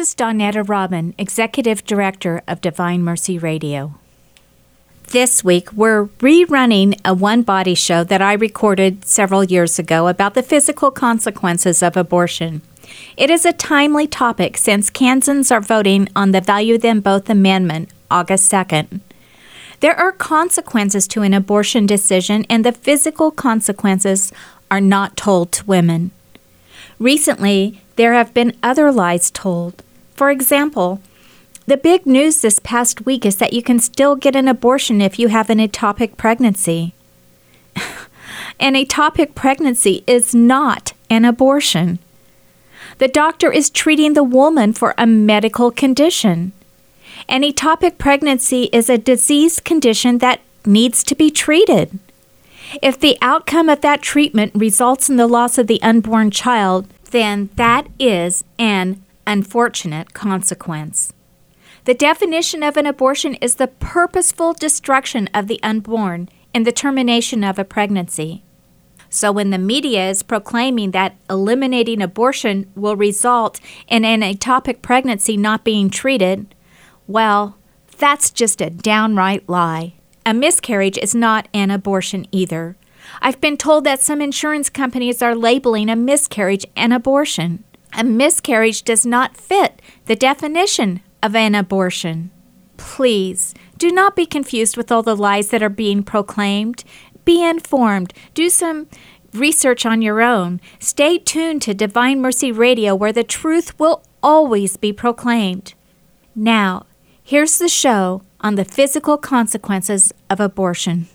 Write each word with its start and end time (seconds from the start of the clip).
This 0.00 0.12
is 0.12 0.16
Donetta 0.16 0.66
Robin, 0.66 1.14
Executive 1.18 1.84
Director 1.84 2.40
of 2.48 2.62
Divine 2.62 3.02
Mercy 3.02 3.36
Radio. 3.36 3.96
This 5.08 5.44
week, 5.44 5.70
we're 5.74 6.06
rerunning 6.20 6.98
a 7.04 7.12
one 7.12 7.42
body 7.42 7.74
show 7.74 8.02
that 8.04 8.22
I 8.22 8.32
recorded 8.32 9.04
several 9.04 9.44
years 9.44 9.78
ago 9.78 10.08
about 10.08 10.32
the 10.32 10.42
physical 10.42 10.90
consequences 10.90 11.82
of 11.82 11.98
abortion. 11.98 12.62
It 13.18 13.28
is 13.28 13.44
a 13.44 13.52
timely 13.52 14.06
topic 14.06 14.56
since 14.56 14.88
Kansans 14.88 15.50
are 15.50 15.60
voting 15.60 16.08
on 16.16 16.30
the 16.30 16.40
Value 16.40 16.78
Them 16.78 17.00
Both 17.00 17.28
Amendment 17.28 17.90
August 18.10 18.50
2nd. 18.50 19.00
There 19.80 19.94
are 19.94 20.12
consequences 20.12 21.06
to 21.08 21.20
an 21.20 21.34
abortion 21.34 21.84
decision, 21.84 22.46
and 22.48 22.64
the 22.64 22.72
physical 22.72 23.30
consequences 23.30 24.32
are 24.70 24.80
not 24.80 25.18
told 25.18 25.52
to 25.52 25.66
women. 25.66 26.10
Recently, 26.98 27.82
there 27.96 28.14
have 28.14 28.32
been 28.32 28.56
other 28.62 28.90
lies 28.90 29.30
told. 29.30 29.82
For 30.20 30.30
example, 30.30 31.00
the 31.64 31.78
big 31.78 32.04
news 32.04 32.42
this 32.42 32.58
past 32.58 33.06
week 33.06 33.24
is 33.24 33.36
that 33.36 33.54
you 33.54 33.62
can 33.62 33.78
still 33.78 34.16
get 34.16 34.36
an 34.36 34.48
abortion 34.48 35.00
if 35.00 35.18
you 35.18 35.28
have 35.28 35.48
an 35.48 35.56
ectopic 35.56 36.18
pregnancy. 36.18 36.92
an 38.60 38.74
ectopic 38.74 39.34
pregnancy 39.34 40.04
is 40.06 40.34
not 40.34 40.92
an 41.08 41.24
abortion. 41.24 42.00
The 42.98 43.08
doctor 43.08 43.50
is 43.50 43.70
treating 43.70 44.12
the 44.12 44.22
woman 44.22 44.74
for 44.74 44.94
a 44.98 45.06
medical 45.06 45.70
condition. 45.70 46.52
An 47.26 47.40
ectopic 47.40 47.96
pregnancy 47.96 48.64
is 48.74 48.90
a 48.90 48.98
disease 48.98 49.58
condition 49.58 50.18
that 50.18 50.40
needs 50.66 51.02
to 51.04 51.14
be 51.14 51.30
treated. 51.30 51.98
If 52.82 53.00
the 53.00 53.16
outcome 53.22 53.70
of 53.70 53.80
that 53.80 54.02
treatment 54.02 54.52
results 54.54 55.08
in 55.08 55.16
the 55.16 55.26
loss 55.26 55.56
of 55.56 55.66
the 55.66 55.80
unborn 55.80 56.30
child, 56.30 56.88
then 57.10 57.48
that 57.56 57.86
is 57.98 58.44
an 58.58 59.02
unfortunate 59.30 60.12
consequence. 60.12 61.12
The 61.84 61.94
definition 61.94 62.64
of 62.64 62.76
an 62.76 62.84
abortion 62.84 63.36
is 63.36 63.54
the 63.54 63.68
purposeful 63.68 64.52
destruction 64.52 65.28
of 65.32 65.46
the 65.46 65.62
unborn 65.62 66.28
in 66.52 66.64
the 66.64 66.72
termination 66.72 67.44
of 67.44 67.56
a 67.58 67.64
pregnancy. 67.64 68.42
So, 69.08 69.30
when 69.32 69.50
the 69.50 69.58
media 69.58 70.10
is 70.10 70.24
proclaiming 70.24 70.90
that 70.90 71.16
eliminating 71.28 72.02
abortion 72.02 72.70
will 72.74 72.96
result 72.96 73.60
in 73.88 74.04
an 74.04 74.20
ectopic 74.20 74.82
pregnancy 74.82 75.36
not 75.36 75.64
being 75.64 75.90
treated, 75.90 76.52
well, 77.06 77.56
that's 77.98 78.30
just 78.30 78.60
a 78.60 78.70
downright 78.70 79.48
lie. 79.48 79.94
A 80.26 80.34
miscarriage 80.34 80.98
is 80.98 81.14
not 81.14 81.48
an 81.54 81.70
abortion 81.70 82.26
either. 82.32 82.76
I've 83.22 83.40
been 83.40 83.56
told 83.56 83.84
that 83.84 84.02
some 84.02 84.20
insurance 84.20 84.68
companies 84.68 85.22
are 85.22 85.34
labeling 85.34 85.88
a 85.88 85.96
miscarriage 85.96 86.66
an 86.76 86.92
abortion. 86.92 87.64
A 87.92 88.04
miscarriage 88.04 88.82
does 88.82 89.04
not 89.04 89.36
fit 89.36 89.82
the 90.06 90.16
definition 90.16 91.00
of 91.22 91.34
an 91.34 91.54
abortion. 91.54 92.30
Please 92.76 93.54
do 93.78 93.90
not 93.90 94.16
be 94.16 94.26
confused 94.26 94.76
with 94.76 94.90
all 94.90 95.02
the 95.02 95.16
lies 95.16 95.48
that 95.48 95.62
are 95.62 95.68
being 95.68 96.02
proclaimed. 96.02 96.84
Be 97.24 97.42
informed. 97.42 98.14
Do 98.34 98.48
some 98.48 98.88
research 99.32 99.84
on 99.84 100.02
your 100.02 100.20
own. 100.22 100.60
Stay 100.78 101.18
tuned 101.18 101.62
to 101.62 101.74
Divine 101.74 102.20
Mercy 102.20 102.50
Radio, 102.52 102.94
where 102.94 103.12
the 103.12 103.24
truth 103.24 103.78
will 103.78 104.02
always 104.22 104.76
be 104.76 104.92
proclaimed. 104.92 105.74
Now, 106.34 106.86
here's 107.22 107.58
the 107.58 107.68
show 107.68 108.22
on 108.40 108.54
the 108.54 108.64
physical 108.64 109.18
consequences 109.18 110.12
of 110.28 110.40
abortion. 110.40 111.08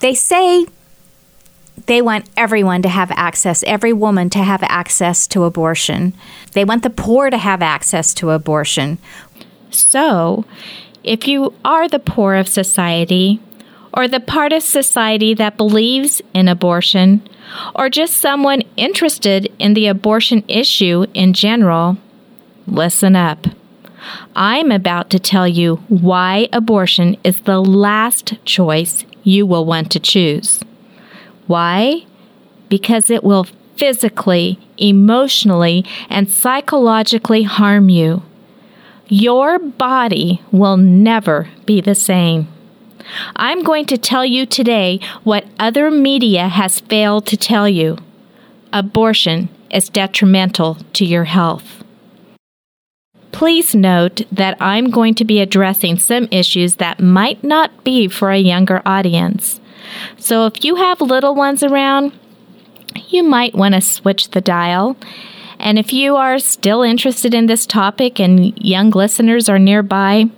They 0.00 0.14
say 0.14 0.66
they 1.86 2.02
want 2.02 2.28
everyone 2.36 2.82
to 2.82 2.88
have 2.88 3.10
access, 3.12 3.62
every 3.64 3.92
woman 3.92 4.30
to 4.30 4.38
have 4.40 4.62
access 4.64 5.26
to 5.28 5.44
abortion. 5.44 6.14
They 6.52 6.64
want 6.64 6.82
the 6.82 6.90
poor 6.90 7.30
to 7.30 7.38
have 7.38 7.62
access 7.62 8.12
to 8.14 8.30
abortion. 8.30 8.98
So, 9.70 10.44
if 11.04 11.26
you 11.26 11.54
are 11.64 11.88
the 11.88 11.98
poor 11.98 12.34
of 12.34 12.48
society, 12.48 13.40
or 13.92 14.06
the 14.06 14.20
part 14.20 14.52
of 14.52 14.62
society 14.62 15.34
that 15.34 15.56
believes 15.56 16.22
in 16.34 16.48
abortion, 16.48 17.22
or 17.74 17.88
just 17.88 18.16
someone 18.16 18.62
interested 18.76 19.52
in 19.58 19.74
the 19.74 19.86
abortion 19.86 20.44
issue 20.48 21.06
in 21.14 21.32
general, 21.32 21.96
listen 22.66 23.16
up. 23.16 23.46
I'm 24.34 24.70
about 24.70 25.10
to 25.10 25.18
tell 25.18 25.46
you 25.46 25.76
why 25.88 26.48
abortion 26.52 27.16
is 27.24 27.40
the 27.40 27.60
last 27.60 28.34
choice 28.44 29.04
you 29.22 29.44
will 29.44 29.64
want 29.64 29.90
to 29.92 30.00
choose. 30.00 30.60
Why? 31.50 32.06
Because 32.68 33.10
it 33.10 33.24
will 33.24 33.48
physically, 33.74 34.60
emotionally, 34.78 35.84
and 36.08 36.30
psychologically 36.30 37.42
harm 37.42 37.88
you. 37.88 38.22
Your 39.08 39.58
body 39.58 40.42
will 40.52 40.76
never 40.76 41.48
be 41.66 41.80
the 41.80 41.96
same. 41.96 42.46
I'm 43.34 43.64
going 43.64 43.86
to 43.86 43.98
tell 43.98 44.24
you 44.24 44.46
today 44.46 45.00
what 45.24 45.44
other 45.58 45.90
media 45.90 46.46
has 46.46 46.78
failed 46.78 47.26
to 47.26 47.36
tell 47.36 47.68
you. 47.68 47.98
Abortion 48.72 49.48
is 49.72 49.88
detrimental 49.88 50.76
to 50.92 51.04
your 51.04 51.24
health. 51.24 51.82
Please 53.32 53.74
note 53.74 54.22
that 54.30 54.56
I'm 54.60 54.88
going 54.88 55.16
to 55.16 55.24
be 55.24 55.40
addressing 55.40 55.98
some 55.98 56.28
issues 56.30 56.76
that 56.76 57.00
might 57.00 57.42
not 57.42 57.82
be 57.82 58.06
for 58.06 58.30
a 58.30 58.38
younger 58.38 58.82
audience. 58.86 59.59
So 60.18 60.46
if 60.46 60.64
you 60.64 60.76
have 60.76 61.00
little 61.00 61.34
ones 61.34 61.62
around, 61.62 62.12
you 63.08 63.22
might 63.22 63.54
want 63.54 63.74
to 63.74 63.80
switch 63.80 64.30
the 64.30 64.40
dial. 64.40 64.96
And 65.58 65.78
if 65.78 65.92
you 65.92 66.16
are 66.16 66.38
still 66.38 66.82
interested 66.82 67.34
in 67.34 67.46
this 67.46 67.66
topic 67.66 68.18
and 68.18 68.56
young 68.58 68.90
listeners 68.90 69.48
are 69.48 69.58
nearby, 69.58 70.30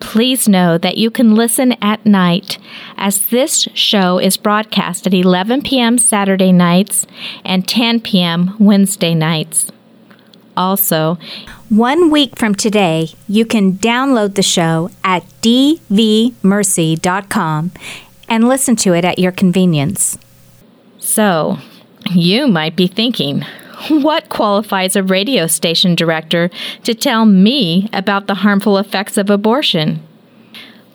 please 0.00 0.48
know 0.48 0.78
that 0.78 0.96
you 0.96 1.10
can 1.10 1.34
listen 1.34 1.72
at 1.82 2.04
night 2.06 2.58
as 2.96 3.28
this 3.28 3.68
show 3.74 4.18
is 4.18 4.36
broadcast 4.36 5.06
at 5.06 5.14
11 5.14 5.62
p.m. 5.62 5.98
Saturday 5.98 6.52
nights 6.52 7.06
and 7.44 7.68
10 7.68 8.00
p.m. 8.00 8.56
Wednesday 8.58 9.14
nights. 9.14 9.70
Also, 10.56 11.18
one 11.68 12.10
week 12.10 12.38
from 12.38 12.54
today, 12.54 13.08
you 13.28 13.44
can 13.44 13.72
download 13.74 14.34
the 14.34 14.42
show 14.42 14.90
at 15.02 15.24
dvmercy.com 15.42 15.82
and 18.28 18.48
listen 18.48 18.76
to 18.76 18.94
it 18.94 19.04
at 19.04 19.18
your 19.18 19.32
convenience. 19.32 20.18
So, 20.98 21.58
you 22.10 22.46
might 22.46 22.76
be 22.76 22.86
thinking, 22.86 23.44
what 23.88 24.28
qualifies 24.28 24.96
a 24.96 25.02
radio 25.02 25.46
station 25.46 25.94
director 25.94 26.50
to 26.84 26.94
tell 26.94 27.26
me 27.26 27.88
about 27.92 28.26
the 28.26 28.36
harmful 28.36 28.78
effects 28.78 29.16
of 29.16 29.30
abortion? 29.30 30.02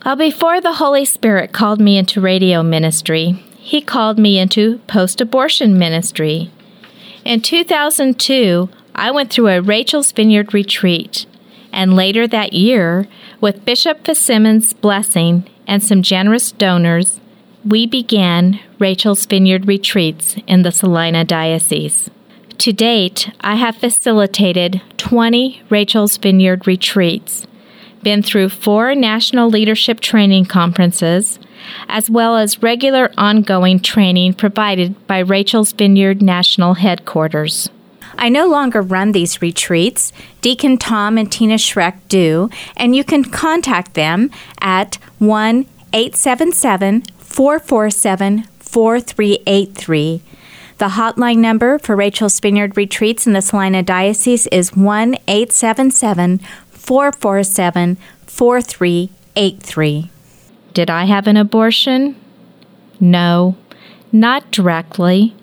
Well, 0.06 0.16
before 0.16 0.62
the 0.62 0.74
Holy 0.74 1.06
Spirit 1.06 1.52
called 1.52 1.80
me 1.80 1.98
into 1.98 2.22
radio 2.22 2.64
ministry, 2.64 3.44
He 3.60 3.82
called 3.82 4.18
me 4.18 4.40
into 4.40 4.80
post 4.88 5.22
abortion 5.22 5.78
ministry. 5.78 6.50
In 7.26 7.42
2002, 7.42 8.70
I 8.96 9.12
went 9.12 9.32
through 9.32 9.50
a 9.50 9.62
Rachel's 9.62 10.12
Vineyard 10.12 10.54
retreat, 10.54 11.26
and 11.72 11.96
later 11.96 12.28
that 12.28 12.54
year, 12.54 13.08
with 13.40 13.66
Bishop 13.66 14.04
Fitzsimons' 14.06 14.74
blessing 14.74 15.48
and 15.70 15.84
some 15.84 16.02
generous 16.02 16.52
donors, 16.52 17.22
we 17.64 17.86
began 17.86 18.60
Rachel's 18.80 19.26
Vineyard 19.28 19.68
retreats 19.68 20.36
in 20.48 20.64
the 20.64 20.72
Salina 20.72 21.24
Diocese. 21.24 22.10
To 22.58 22.74
date, 22.74 23.32
I 23.42 23.56
have 23.56 23.78
facilitated 23.78 24.82
20 24.98 25.62
Rachel's 25.70 26.18
Vineyard 26.18 26.66
retreats, 26.66 27.46
been 28.02 28.24
through 28.24 28.50
four 28.50 28.96
national 28.96 29.50
leadership 29.50 30.00
training 30.00 30.46
conferences, 30.46 31.38
as 31.88 32.10
well 32.10 32.36
as 32.36 32.64
regular 32.64 33.12
ongoing 33.16 33.80
training 33.80 34.34
provided 34.34 35.06
by 35.06 35.20
Rachel's 35.20 35.72
Vineyard 35.72 36.22
National 36.22 36.74
Headquarters. 36.74 37.70
I 38.20 38.28
no 38.30 38.48
longer 38.48 38.82
run 38.82 39.14
these 39.14 39.42
retreats. 39.42 40.12
Deacon 40.42 40.78
Tom 40.78 41.18
and 41.18 41.32
Tina 41.32 41.56
Schreck 41.56 41.98
do, 42.10 42.50
and 42.76 42.94
you 42.96 43.04
can 43.06 43.24
contact 43.24 43.94
them 43.94 44.30
at 44.60 44.96
1 45.20 45.66
877 45.94 47.02
447 47.18 48.44
4383. 48.60 50.22
The 50.80 50.90
hotline 50.90 51.38
number 51.38 51.80
for 51.80 51.96
Rachel's 51.96 52.40
Vineyard 52.40 52.78
Retreats 52.78 53.26
in 53.26 53.34
the 53.34 53.42
Salina 53.42 53.84
Diocese 53.84 54.48
is 54.48 54.76
1 54.76 55.16
877 55.28 56.40
447 56.72 57.98
4383. 58.28 60.12
Did 60.74 60.90
I 60.90 61.06
have 61.06 61.28
an 61.28 61.38
abortion? 61.38 62.16
No, 63.00 63.56
not 64.12 64.52
directly. 64.52 65.36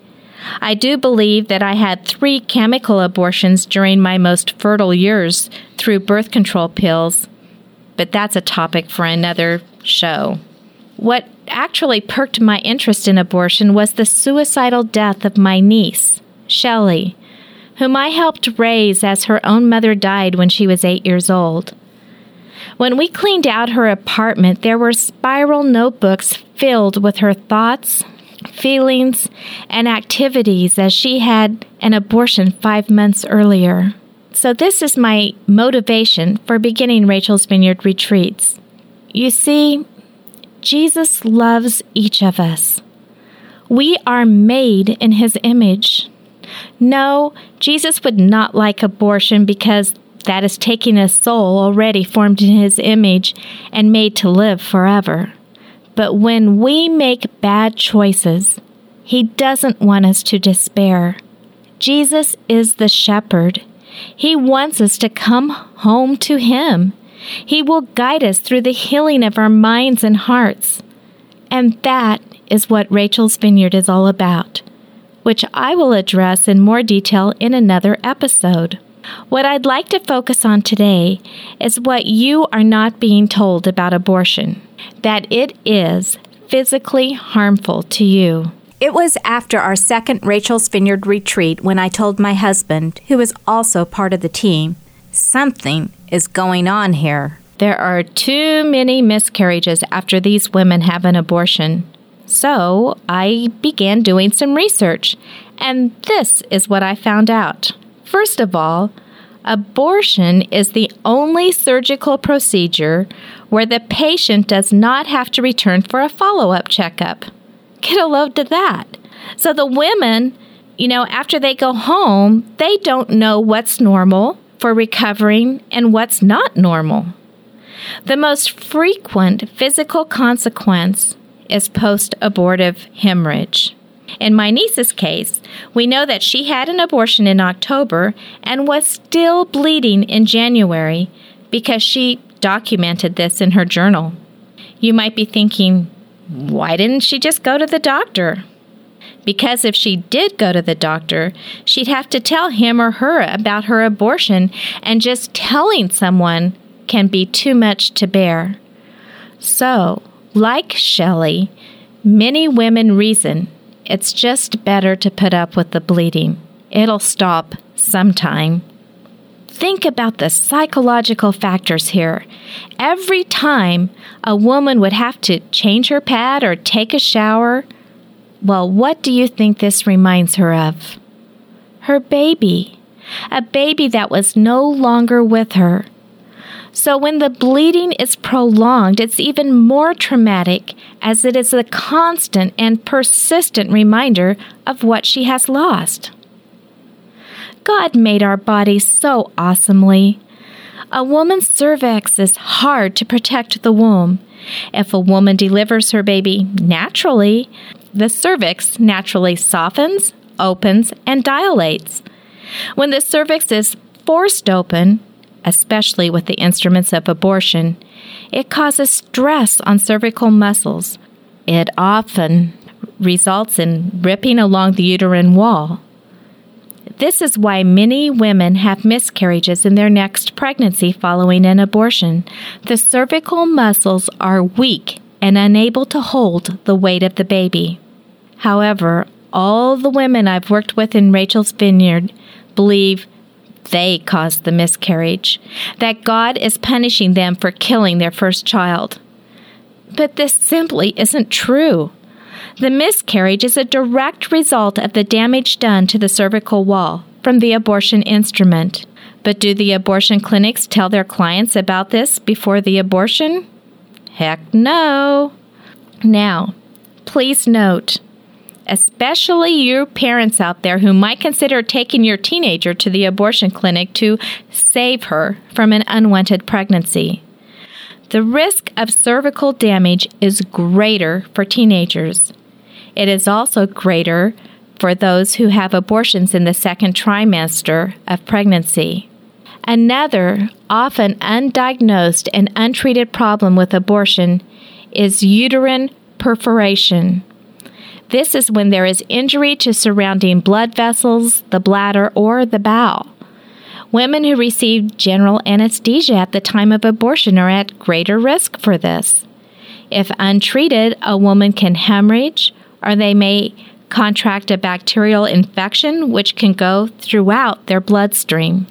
I 0.60 0.74
do 0.74 0.96
believe 0.96 1.48
that 1.48 1.62
I 1.62 1.74
had 1.74 2.04
three 2.04 2.40
chemical 2.40 3.00
abortions 3.00 3.66
during 3.66 4.00
my 4.00 4.18
most 4.18 4.52
fertile 4.60 4.94
years 4.94 5.50
through 5.76 6.00
birth 6.00 6.30
control 6.30 6.68
pills, 6.68 7.28
but 7.96 8.12
that's 8.12 8.36
a 8.36 8.40
topic 8.40 8.90
for 8.90 9.04
another 9.04 9.62
show. 9.82 10.38
What 10.96 11.28
actually 11.48 12.00
perked 12.00 12.40
my 12.40 12.58
interest 12.58 13.06
in 13.08 13.18
abortion 13.18 13.74
was 13.74 13.92
the 13.92 14.06
suicidal 14.06 14.82
death 14.82 15.24
of 15.24 15.38
my 15.38 15.60
niece, 15.60 16.20
Shelley, 16.46 17.16
whom 17.76 17.96
I 17.96 18.08
helped 18.08 18.58
raise 18.58 19.04
as 19.04 19.24
her 19.24 19.44
own 19.44 19.68
mother 19.68 19.94
died 19.94 20.34
when 20.34 20.48
she 20.48 20.66
was 20.66 20.84
eight 20.84 21.04
years 21.06 21.30
old. 21.30 21.74
When 22.76 22.96
we 22.96 23.08
cleaned 23.08 23.46
out 23.46 23.70
her 23.70 23.88
apartment, 23.88 24.62
there 24.62 24.78
were 24.78 24.92
spiral 24.92 25.62
notebooks 25.62 26.34
filled 26.56 27.02
with 27.02 27.18
her 27.18 27.34
thoughts, 27.34 28.04
feelings, 28.50 29.28
and 29.68 29.88
activities 29.88 30.78
as 30.78 30.92
she 30.92 31.18
had 31.20 31.66
an 31.80 31.94
abortion 31.94 32.50
five 32.50 32.90
months 32.90 33.24
earlier. 33.24 33.94
So, 34.32 34.52
this 34.52 34.82
is 34.82 34.96
my 34.96 35.32
motivation 35.46 36.36
for 36.38 36.58
beginning 36.58 37.06
Rachel's 37.06 37.46
Vineyard 37.46 37.84
retreats. 37.84 38.60
You 39.12 39.30
see, 39.30 39.86
Jesus 40.60 41.24
loves 41.24 41.82
each 41.94 42.22
of 42.22 42.38
us. 42.38 42.82
We 43.68 43.96
are 44.06 44.26
made 44.26 44.90
in 45.00 45.12
his 45.12 45.38
image. 45.42 46.10
No, 46.78 47.32
Jesus 47.60 48.04
would 48.04 48.20
not 48.20 48.54
like 48.54 48.82
abortion 48.82 49.44
because 49.44 49.94
that 50.26 50.44
is 50.44 50.58
taking 50.58 50.98
a 50.98 51.08
soul 51.08 51.58
already 51.58 52.04
formed 52.04 52.42
in 52.42 52.56
his 52.56 52.78
image 52.78 53.34
and 53.72 53.90
made 53.90 54.14
to 54.16 54.28
live 54.28 54.60
forever. 54.60 55.32
But 55.96 56.14
when 56.14 56.60
we 56.60 56.88
make 56.88 57.40
bad 57.40 57.74
choices, 57.74 58.60
he 59.02 59.24
doesn't 59.24 59.80
want 59.80 60.06
us 60.06 60.22
to 60.24 60.38
despair. 60.38 61.16
Jesus 61.78 62.36
is 62.48 62.74
the 62.74 62.88
shepherd. 62.88 63.62
He 64.14 64.36
wants 64.36 64.80
us 64.80 64.98
to 64.98 65.08
come 65.08 65.50
home 65.50 66.16
to 66.18 66.36
him. 66.36 66.92
He 67.44 67.62
will 67.62 67.80
guide 67.80 68.22
us 68.22 68.38
through 68.38 68.60
the 68.60 68.72
healing 68.72 69.24
of 69.24 69.38
our 69.38 69.48
minds 69.48 70.04
and 70.04 70.16
hearts. 70.16 70.82
And 71.50 71.80
that 71.82 72.20
is 72.48 72.68
what 72.68 72.90
Rachel's 72.92 73.36
Vineyard 73.36 73.74
is 73.74 73.88
all 73.88 74.06
about, 74.06 74.60
which 75.22 75.44
I 75.54 75.74
will 75.74 75.92
address 75.92 76.46
in 76.46 76.60
more 76.60 76.82
detail 76.82 77.32
in 77.40 77.54
another 77.54 77.98
episode. 78.04 78.78
What 79.28 79.44
I'd 79.44 79.66
like 79.66 79.88
to 79.90 80.00
focus 80.00 80.44
on 80.44 80.62
today 80.62 81.20
is 81.60 81.80
what 81.80 82.06
you 82.06 82.46
are 82.52 82.64
not 82.64 83.00
being 83.00 83.28
told 83.28 83.66
about 83.66 83.94
abortion 83.94 84.62
that 85.02 85.26
it 85.30 85.56
is 85.64 86.18
physically 86.48 87.12
harmful 87.12 87.82
to 87.82 88.04
you. 88.04 88.52
It 88.80 88.92
was 88.92 89.16
after 89.24 89.58
our 89.58 89.76
second 89.76 90.24
Rachel's 90.24 90.68
Vineyard 90.68 91.06
retreat 91.06 91.62
when 91.62 91.78
I 91.78 91.88
told 91.88 92.20
my 92.20 92.34
husband, 92.34 93.00
who 93.08 93.16
was 93.16 93.32
also 93.46 93.84
part 93.84 94.12
of 94.12 94.20
the 94.20 94.28
team, 94.28 94.76
something 95.10 95.92
is 96.12 96.26
going 96.26 96.68
on 96.68 96.92
here. 96.92 97.38
There 97.58 97.78
are 97.78 98.02
too 98.02 98.64
many 98.64 99.00
miscarriages 99.00 99.82
after 99.90 100.20
these 100.20 100.52
women 100.52 100.82
have 100.82 101.06
an 101.06 101.16
abortion. 101.16 101.90
So 102.26 102.98
I 103.08 103.48
began 103.62 104.02
doing 104.02 104.30
some 104.30 104.54
research, 104.54 105.16
and 105.56 105.94
this 106.02 106.42
is 106.50 106.68
what 106.68 106.82
I 106.82 106.94
found 106.94 107.30
out. 107.30 107.72
First 108.06 108.40
of 108.40 108.54
all, 108.54 108.90
abortion 109.44 110.42
is 110.42 110.72
the 110.72 110.90
only 111.04 111.50
surgical 111.52 112.18
procedure 112.18 113.08
where 113.48 113.66
the 113.66 113.80
patient 113.80 114.46
does 114.46 114.72
not 114.72 115.06
have 115.06 115.30
to 115.32 115.42
return 115.42 115.82
for 115.82 116.00
a 116.00 116.08
follow 116.08 116.52
up 116.52 116.68
checkup. 116.68 117.24
Get 117.80 118.00
a 118.00 118.06
load 118.06 118.36
to 118.36 118.44
that. 118.44 118.96
So 119.36 119.52
the 119.52 119.66
women, 119.66 120.38
you 120.78 120.88
know, 120.88 121.04
after 121.06 121.40
they 121.40 121.54
go 121.54 121.72
home, 121.72 122.52
they 122.58 122.76
don't 122.78 123.10
know 123.10 123.40
what's 123.40 123.80
normal 123.80 124.38
for 124.58 124.72
recovering 124.72 125.62
and 125.70 125.92
what's 125.92 126.22
not 126.22 126.56
normal. 126.56 127.06
The 128.04 128.16
most 128.16 128.58
frequent 128.58 129.50
physical 129.50 130.04
consequence 130.04 131.16
is 131.50 131.68
post 131.68 132.14
abortive 132.22 132.84
hemorrhage. 132.94 133.76
In 134.20 134.34
my 134.34 134.50
niece's 134.50 134.92
case, 134.92 135.40
we 135.74 135.86
know 135.86 136.06
that 136.06 136.22
she 136.22 136.44
had 136.44 136.68
an 136.68 136.80
abortion 136.80 137.26
in 137.26 137.40
October 137.40 138.14
and 138.42 138.68
was 138.68 138.86
still 138.86 139.44
bleeding 139.44 140.04
in 140.04 140.26
January 140.26 141.10
because 141.50 141.82
she 141.82 142.20
documented 142.40 143.16
this 143.16 143.40
in 143.40 143.52
her 143.52 143.64
journal. 143.64 144.12
You 144.78 144.94
might 144.94 145.16
be 145.16 145.24
thinking, 145.24 145.90
why 146.28 146.76
didn't 146.76 147.00
she 147.00 147.18
just 147.18 147.42
go 147.42 147.58
to 147.58 147.66
the 147.66 147.78
doctor? 147.78 148.44
Because 149.24 149.64
if 149.64 149.74
she 149.74 149.96
did 149.96 150.38
go 150.38 150.52
to 150.52 150.62
the 150.62 150.74
doctor, 150.74 151.32
she'd 151.64 151.88
have 151.88 152.08
to 152.10 152.20
tell 152.20 152.50
him 152.50 152.80
or 152.80 152.92
her 152.92 153.22
about 153.22 153.64
her 153.64 153.84
abortion, 153.84 154.50
and 154.82 155.00
just 155.00 155.34
telling 155.34 155.90
someone 155.90 156.56
can 156.86 157.08
be 157.08 157.26
too 157.26 157.54
much 157.54 157.90
to 157.92 158.06
bear. 158.06 158.56
So, 159.38 160.02
like 160.34 160.72
Shelley, 160.72 161.50
many 162.04 162.46
women 162.46 162.96
reason 162.96 163.48
it's 163.88 164.12
just 164.12 164.64
better 164.64 164.96
to 164.96 165.10
put 165.10 165.34
up 165.34 165.56
with 165.56 165.70
the 165.70 165.80
bleeding. 165.80 166.40
It'll 166.70 166.98
stop 166.98 167.54
sometime. 167.74 168.62
Think 169.48 169.84
about 169.84 170.18
the 170.18 170.28
psychological 170.28 171.32
factors 171.32 171.88
here. 171.88 172.24
Every 172.78 173.24
time 173.24 173.90
a 174.22 174.36
woman 174.36 174.80
would 174.80 174.92
have 174.92 175.20
to 175.22 175.40
change 175.50 175.88
her 175.88 176.00
pad 176.00 176.44
or 176.44 176.56
take 176.56 176.92
a 176.92 176.98
shower, 176.98 177.64
well, 178.42 178.70
what 178.70 179.02
do 179.02 179.10
you 179.10 179.28
think 179.28 179.58
this 179.58 179.86
reminds 179.86 180.34
her 180.34 180.52
of? 180.52 180.98
Her 181.80 182.00
baby. 182.00 182.78
A 183.30 183.40
baby 183.40 183.88
that 183.88 184.10
was 184.10 184.36
no 184.36 184.68
longer 184.68 185.24
with 185.24 185.52
her. 185.52 185.86
So 186.76 186.98
when 186.98 187.20
the 187.20 187.30
bleeding 187.30 187.92
is 187.92 188.16
prolonged, 188.16 189.00
it's 189.00 189.18
even 189.18 189.56
more 189.56 189.94
traumatic 189.94 190.74
as 191.00 191.24
it 191.24 191.34
is 191.34 191.54
a 191.54 191.64
constant 191.64 192.52
and 192.58 192.84
persistent 192.84 193.72
reminder 193.72 194.36
of 194.66 194.84
what 194.84 195.06
she 195.06 195.24
has 195.24 195.48
lost. 195.48 196.10
God 197.64 197.96
made 197.96 198.22
our 198.22 198.36
bodies 198.36 198.86
so 198.86 199.32
awesomely. 199.38 200.20
A 200.92 201.02
woman's 201.02 201.48
cervix 201.48 202.18
is 202.18 202.36
hard 202.36 202.94
to 202.96 203.06
protect 203.06 203.62
the 203.62 203.72
womb. 203.72 204.18
If 204.74 204.92
a 204.92 205.00
woman 205.00 205.36
delivers 205.36 205.92
her 205.92 206.02
baby 206.02 206.44
naturally, 206.60 207.48
the 207.94 208.10
cervix 208.10 208.78
naturally 208.78 209.34
softens, 209.34 210.12
opens, 210.38 210.92
and 211.06 211.24
dilates. 211.24 212.02
When 212.74 212.90
the 212.90 213.00
cervix 213.00 213.50
is 213.50 213.78
forced 214.04 214.50
open, 214.50 215.00
especially 215.46 216.10
with 216.10 216.26
the 216.26 216.34
instruments 216.34 216.92
of 216.92 217.08
abortion, 217.08 217.76
it 218.32 218.50
causes 218.50 218.90
stress 218.90 219.60
on 219.62 219.78
cervical 219.78 220.30
muscles. 220.30 220.98
It 221.46 221.70
often 221.78 222.52
results 222.98 223.58
in 223.58 223.90
ripping 224.02 224.38
along 224.38 224.72
the 224.72 224.82
uterine 224.82 225.34
wall. 225.34 225.80
This 226.98 227.20
is 227.20 227.38
why 227.38 227.62
many 227.62 228.10
women 228.10 228.56
have 228.56 228.84
miscarriages 228.84 229.66
in 229.66 229.74
their 229.74 229.90
next 229.90 230.34
pregnancy 230.34 230.92
following 230.92 231.44
an 231.44 231.60
abortion. 231.60 232.24
The 232.62 232.76
cervical 232.76 233.46
muscles 233.46 234.08
are 234.18 234.42
weak 234.42 235.00
and 235.20 235.36
unable 235.36 235.84
to 235.86 236.00
hold 236.00 236.58
the 236.64 236.74
weight 236.74 237.02
of 237.02 237.16
the 237.16 237.24
baby. 237.24 237.78
However, 238.38 239.06
all 239.32 239.76
the 239.76 239.90
women 239.90 240.26
I've 240.26 240.50
worked 240.50 240.76
with 240.76 240.94
in 240.94 241.12
Rachel's 241.12 241.52
Vineyard 241.52 242.12
believe 242.54 243.06
they 243.70 243.98
caused 244.00 244.44
the 244.44 244.52
miscarriage, 244.52 245.40
that 245.78 246.04
God 246.04 246.36
is 246.38 246.58
punishing 246.58 247.14
them 247.14 247.34
for 247.34 247.50
killing 247.50 247.98
their 247.98 248.10
first 248.10 248.46
child. 248.46 248.98
But 249.96 250.16
this 250.16 250.32
simply 250.32 250.92
isn't 250.96 251.30
true. 251.30 251.92
The 252.58 252.70
miscarriage 252.70 253.44
is 253.44 253.56
a 253.56 253.64
direct 253.64 254.32
result 254.32 254.78
of 254.78 254.92
the 254.92 255.04
damage 255.04 255.58
done 255.58 255.86
to 255.88 255.98
the 255.98 256.08
cervical 256.08 256.64
wall 256.64 257.04
from 257.22 257.38
the 257.38 257.52
abortion 257.52 258.02
instrument. 258.02 258.86
But 259.22 259.40
do 259.40 259.54
the 259.54 259.72
abortion 259.72 260.20
clinics 260.20 260.66
tell 260.66 260.88
their 260.88 261.04
clients 261.04 261.56
about 261.56 261.90
this 261.90 262.18
before 262.18 262.60
the 262.60 262.78
abortion? 262.78 263.46
Heck 264.12 264.54
no. 264.54 265.32
Now, 266.04 266.54
please 267.04 267.46
note 267.46 267.98
especially 268.66 269.52
you 269.52 269.86
parents 269.86 270.40
out 270.40 270.62
there 270.62 270.78
who 270.78 270.92
might 270.92 271.20
consider 271.20 271.62
taking 271.62 272.04
your 272.04 272.16
teenager 272.16 272.74
to 272.74 272.90
the 272.90 273.04
abortion 273.04 273.50
clinic 273.50 273.92
to 273.94 274.18
save 274.50 275.04
her 275.04 275.38
from 275.54 275.72
an 275.72 275.84
unwanted 275.86 276.46
pregnancy. 276.46 277.22
The 278.10 278.22
risk 278.22 278.72
of 278.76 278.90
cervical 278.90 279.52
damage 279.52 280.08
is 280.20 280.40
greater 280.40 281.26
for 281.34 281.44
teenagers. 281.44 282.32
It 282.94 283.08
is 283.08 283.26
also 283.26 283.66
greater 283.66 284.34
for 284.78 284.94
those 284.94 285.36
who 285.36 285.48
have 285.48 285.74
abortions 285.74 286.34
in 286.34 286.44
the 286.44 286.54
second 286.54 286.94
trimester 286.94 287.94
of 288.06 288.24
pregnancy. 288.26 289.08
Another, 289.64 290.48
often 290.70 291.14
undiagnosed 291.16 292.28
and 292.32 292.52
untreated 292.54 293.12
problem 293.12 293.56
with 293.56 293.74
abortion 293.74 294.40
is 294.92 295.22
uterine 295.22 295.90
perforation. 296.18 297.24
This 298.10 298.34
is 298.34 298.50
when 298.50 298.70
there 298.70 298.86
is 298.86 299.04
injury 299.08 299.56
to 299.56 299.74
surrounding 299.74 300.40
blood 300.40 300.74
vessels, 300.74 301.42
the 301.50 301.60
bladder, 301.60 302.12
or 302.14 302.46
the 302.46 302.58
bowel. 302.58 303.08
Women 303.92 304.24
who 304.24 304.36
receive 304.36 304.96
general 304.96 305.40
anesthesia 305.46 306.14
at 306.14 306.32
the 306.32 306.40
time 306.40 306.72
of 306.72 306.84
abortion 306.84 307.38
are 307.38 307.50
at 307.50 307.78
greater 307.78 308.18
risk 308.18 308.58
for 308.60 308.76
this. 308.76 309.24
If 309.90 310.10
untreated, 310.18 310.96
a 311.02 311.16
woman 311.16 311.52
can 311.52 311.74
hemorrhage 311.74 312.52
or 312.82 312.96
they 312.96 313.14
may 313.14 313.54
contract 313.88 314.50
a 314.50 314.58
bacterial 314.58 315.24
infection 315.24 316.10
which 316.10 316.36
can 316.36 316.52
go 316.52 316.88
throughout 316.98 317.66
their 317.66 317.80
bloodstream. 317.80 318.66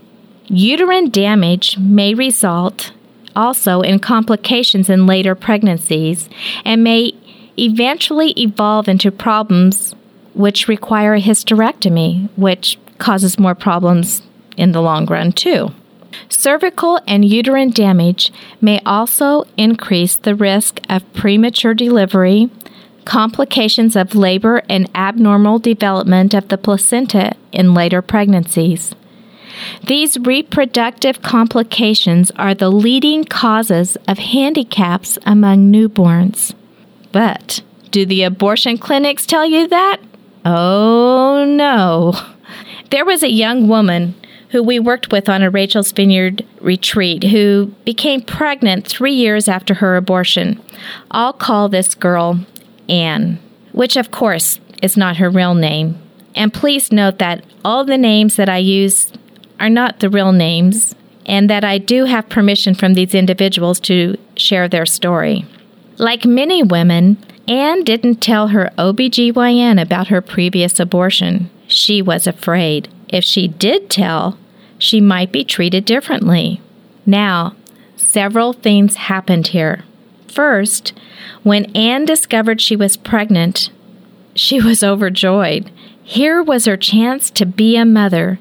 Uterine 0.48 1.10
damage 1.10 1.78
may 1.78 2.14
result 2.14 2.92
also 3.36 3.82
in 3.82 4.00
complications 4.00 4.90
in 4.90 5.06
later 5.06 5.36
pregnancies 5.36 6.30
and 6.64 6.84
may 6.84 7.14
eventually 7.58 8.32
evolve 8.32 8.88
into 8.88 9.12
problems 9.12 9.96
which 10.34 10.68
require 10.68 11.14
a 11.14 11.22
hysterectomy, 11.22 12.30
which 12.36 12.78
causes 12.98 13.40
more 13.40 13.56
problems 13.56 14.22
in 14.58 14.72
the 14.72 14.82
long 14.82 15.06
run, 15.06 15.32
too. 15.32 15.72
Cervical 16.30 17.00
and 17.08 17.26
uterine 17.26 17.72
damage 17.72 18.32
may 18.62 18.80
also 18.86 19.44
increase 19.58 20.16
the 20.16 20.36
risk 20.36 20.80
of 20.90 21.14
premature 21.14 21.74
delivery, 21.74 22.50
complications 23.06 23.96
of 23.96 24.16
labor, 24.16 24.64
and 24.70 24.90
abnormal 24.96 25.60
development 25.60 26.34
of 26.34 26.48
the 26.48 26.58
placenta 26.58 27.34
in 27.52 27.74
later 27.74 28.02
pregnancies. 28.02 28.96
These 29.84 30.18
reproductive 30.20 31.22
complications 31.22 32.32
are 32.32 32.54
the 32.54 32.70
leading 32.70 33.24
causes 33.24 33.96
of 34.08 34.18
handicaps 34.18 35.18
among 35.26 35.72
newborns. 35.72 36.54
But 37.16 37.62
do 37.92 38.06
the 38.06 38.24
abortion 38.24 38.78
clinics 38.78 39.26
tell 39.26 39.46
you 39.46 39.70
that? 39.70 40.02
Oh 40.44 41.46
no. 41.48 42.14
There 42.90 43.06
was 43.06 43.24
a 43.24 43.32
young 43.32 43.70
woman 43.70 44.16
who 44.50 44.62
we 44.62 44.80
worked 44.80 45.14
with 45.14 45.30
on 45.30 45.42
a 45.42 45.50
Rachel's 45.50 45.94
Vineyard 45.94 46.46
retreat 46.60 47.24
who 47.24 47.68
became 47.86 48.20
pregnant 48.22 48.86
three 48.86 49.14
years 49.14 49.48
after 49.48 49.76
her 49.76 49.96
abortion. 49.96 50.62
I'll 51.10 51.32
call 51.32 51.70
this 51.70 51.96
girl 51.96 52.42
Anne, 52.90 53.40
which 53.72 53.96
of 53.96 54.12
course 54.12 54.60
is 54.82 54.98
not 54.98 55.16
her 55.16 55.30
real 55.30 55.54
name. 55.54 55.98
And 56.36 56.54
please 56.54 56.92
note 56.92 57.20
that 57.20 57.46
all 57.64 57.86
the 57.86 57.98
names 57.98 58.36
that 58.36 58.50
I 58.50 58.58
use 58.58 59.10
are 59.58 59.70
not 59.70 60.02
the 60.02 60.10
real 60.10 60.34
names, 60.34 60.94
and 61.26 61.50
that 61.50 61.64
I 61.64 61.78
do 61.78 62.04
have 62.04 62.28
permission 62.28 62.76
from 62.76 62.94
these 62.94 63.16
individuals 63.16 63.80
to 63.82 64.18
share 64.36 64.68
their 64.68 64.86
story. 64.86 65.46
Like 65.98 66.26
many 66.26 66.62
women, 66.62 67.18
Anne 67.48 67.84
didn't 67.84 68.16
tell 68.16 68.50
her 68.50 68.72
OBGYN 68.78 69.82
about 69.82 70.08
her 70.10 70.22
previous 70.22 70.80
abortion. 70.80 71.50
She 71.68 72.02
was 72.02 72.28
afraid. 72.28 72.90
If 73.08 73.24
she 73.24 73.48
did 73.48 73.90
tell, 73.90 74.38
she 74.78 75.00
might 75.00 75.32
be 75.32 75.46
treated 75.46 75.86
differently. 75.86 76.62
Now, 77.06 77.56
several 77.96 78.52
things 78.52 78.96
happened 78.96 79.48
here. 79.48 79.84
First, 80.28 80.94
when 81.44 81.66
Anne 81.76 82.04
discovered 82.04 82.60
she 82.60 82.76
was 82.76 82.98
pregnant, 82.98 83.70
she 84.36 84.62
was 84.62 84.84
overjoyed. 84.84 85.72
Here 86.04 86.44
was 86.44 86.66
her 86.66 86.78
chance 86.78 87.32
to 87.32 87.46
be 87.46 87.78
a 87.78 87.86
mother, 87.86 88.38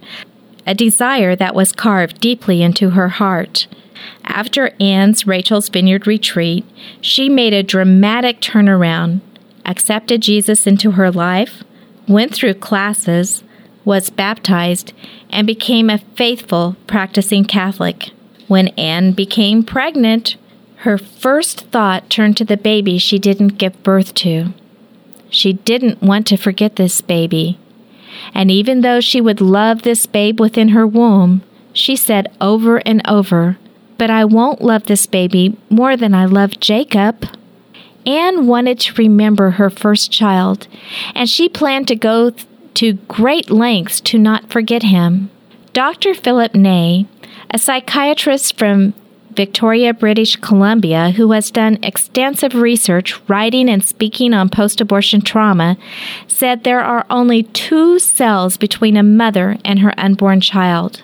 a 0.67 0.75
desire 0.75 1.37
that 1.37 1.55
was 1.55 1.73
carved 1.73 2.21
deeply 2.21 2.63
into 2.63 2.91
her 2.91 3.11
heart. 3.11 3.69
After 4.25 4.75
Anne's 4.81 5.27
Rachel's 5.27 5.69
Vineyard 5.69 6.07
retreat, 6.07 6.65
she 7.01 7.29
made 7.29 7.53
a 7.53 7.63
dramatic 7.63 8.41
turnaround, 8.41 9.21
accepted 9.65 10.23
Jesus 10.23 10.67
into 10.67 10.93
her 10.93 11.11
life, 11.11 11.63
went 12.09 12.35
through 12.35 12.55
classes, 12.55 13.45
was 13.85 14.11
baptized, 14.11 14.93
and 15.31 15.47
became 15.47 15.91
a 15.91 15.99
faithful 16.17 16.77
practicing 16.87 17.45
Catholic. 17.45 18.11
When 18.49 18.69
Anne 18.69 19.13
became 19.13 19.63
pregnant, 19.63 20.37
her 20.79 20.99
first 20.99 21.63
thought 21.69 22.11
turned 22.11 22.37
to 22.37 22.45
the 22.45 22.57
baby 22.57 22.99
she 22.99 23.19
didn't 23.19 23.59
give 23.59 23.83
birth 23.83 24.13
to. 24.15 24.53
She 25.31 25.55
didn't 25.55 26.03
want 26.03 26.27
to 26.29 26.37
forget 26.37 26.77
this 26.77 27.01
baby. 27.01 27.59
And 28.33 28.51
even 28.51 28.83
though 28.83 29.01
she 29.01 29.21
would 29.21 29.41
love 29.41 29.83
this 29.83 30.07
babe 30.07 30.39
within 30.39 30.69
her 30.69 30.87
womb, 30.87 31.43
she 31.73 31.97
said 31.97 32.31
over 32.41 32.79
and 32.87 33.03
over, 33.07 33.59
But 33.99 34.11
I 34.11 34.25
won't 34.25 34.63
love 34.63 34.85
this 34.85 35.07
baby 35.07 35.57
more 35.71 35.97
than 35.97 36.15
I 36.15 36.25
love 36.27 36.61
Jacob. 36.61 37.27
Anne 38.07 38.47
wanted 38.47 38.81
to 38.81 38.95
remember 38.95 39.53
her 39.53 39.71
first 39.71 40.11
child, 40.11 40.69
and 41.15 41.29
she 41.29 41.49
planned 41.49 41.89
to 41.89 41.97
go 41.97 42.33
to 42.75 42.93
great 42.93 43.51
lengths 43.51 44.01
to 44.03 44.19
not 44.19 44.51
forget 44.51 44.83
him. 44.83 45.31
Dr. 45.73 46.15
Philip 46.15 46.55
Ney, 46.55 47.07
a 47.51 47.59
psychiatrist 47.59 48.59
from 48.59 48.95
Victoria, 49.35 49.93
British 49.93 50.37
Columbia, 50.37 51.11
who 51.11 51.33
has 51.33 51.51
done 51.51 51.79
extensive 51.83 52.55
research 52.55 53.21
writing 53.29 53.69
and 53.69 53.85
speaking 53.85 54.33
on 54.33 54.49
post 54.49 54.81
abortion 54.81 55.21
trauma, 55.21 55.77
said 56.29 56.63
there 56.63 56.83
are 56.83 57.07
only 57.11 57.43
two 57.43 57.99
cells 57.99 58.57
between 58.57 58.97
a 58.97 59.03
mother 59.03 59.59
and 59.65 59.81
her 59.81 59.93
unborn 59.99 60.41
child. 60.41 61.03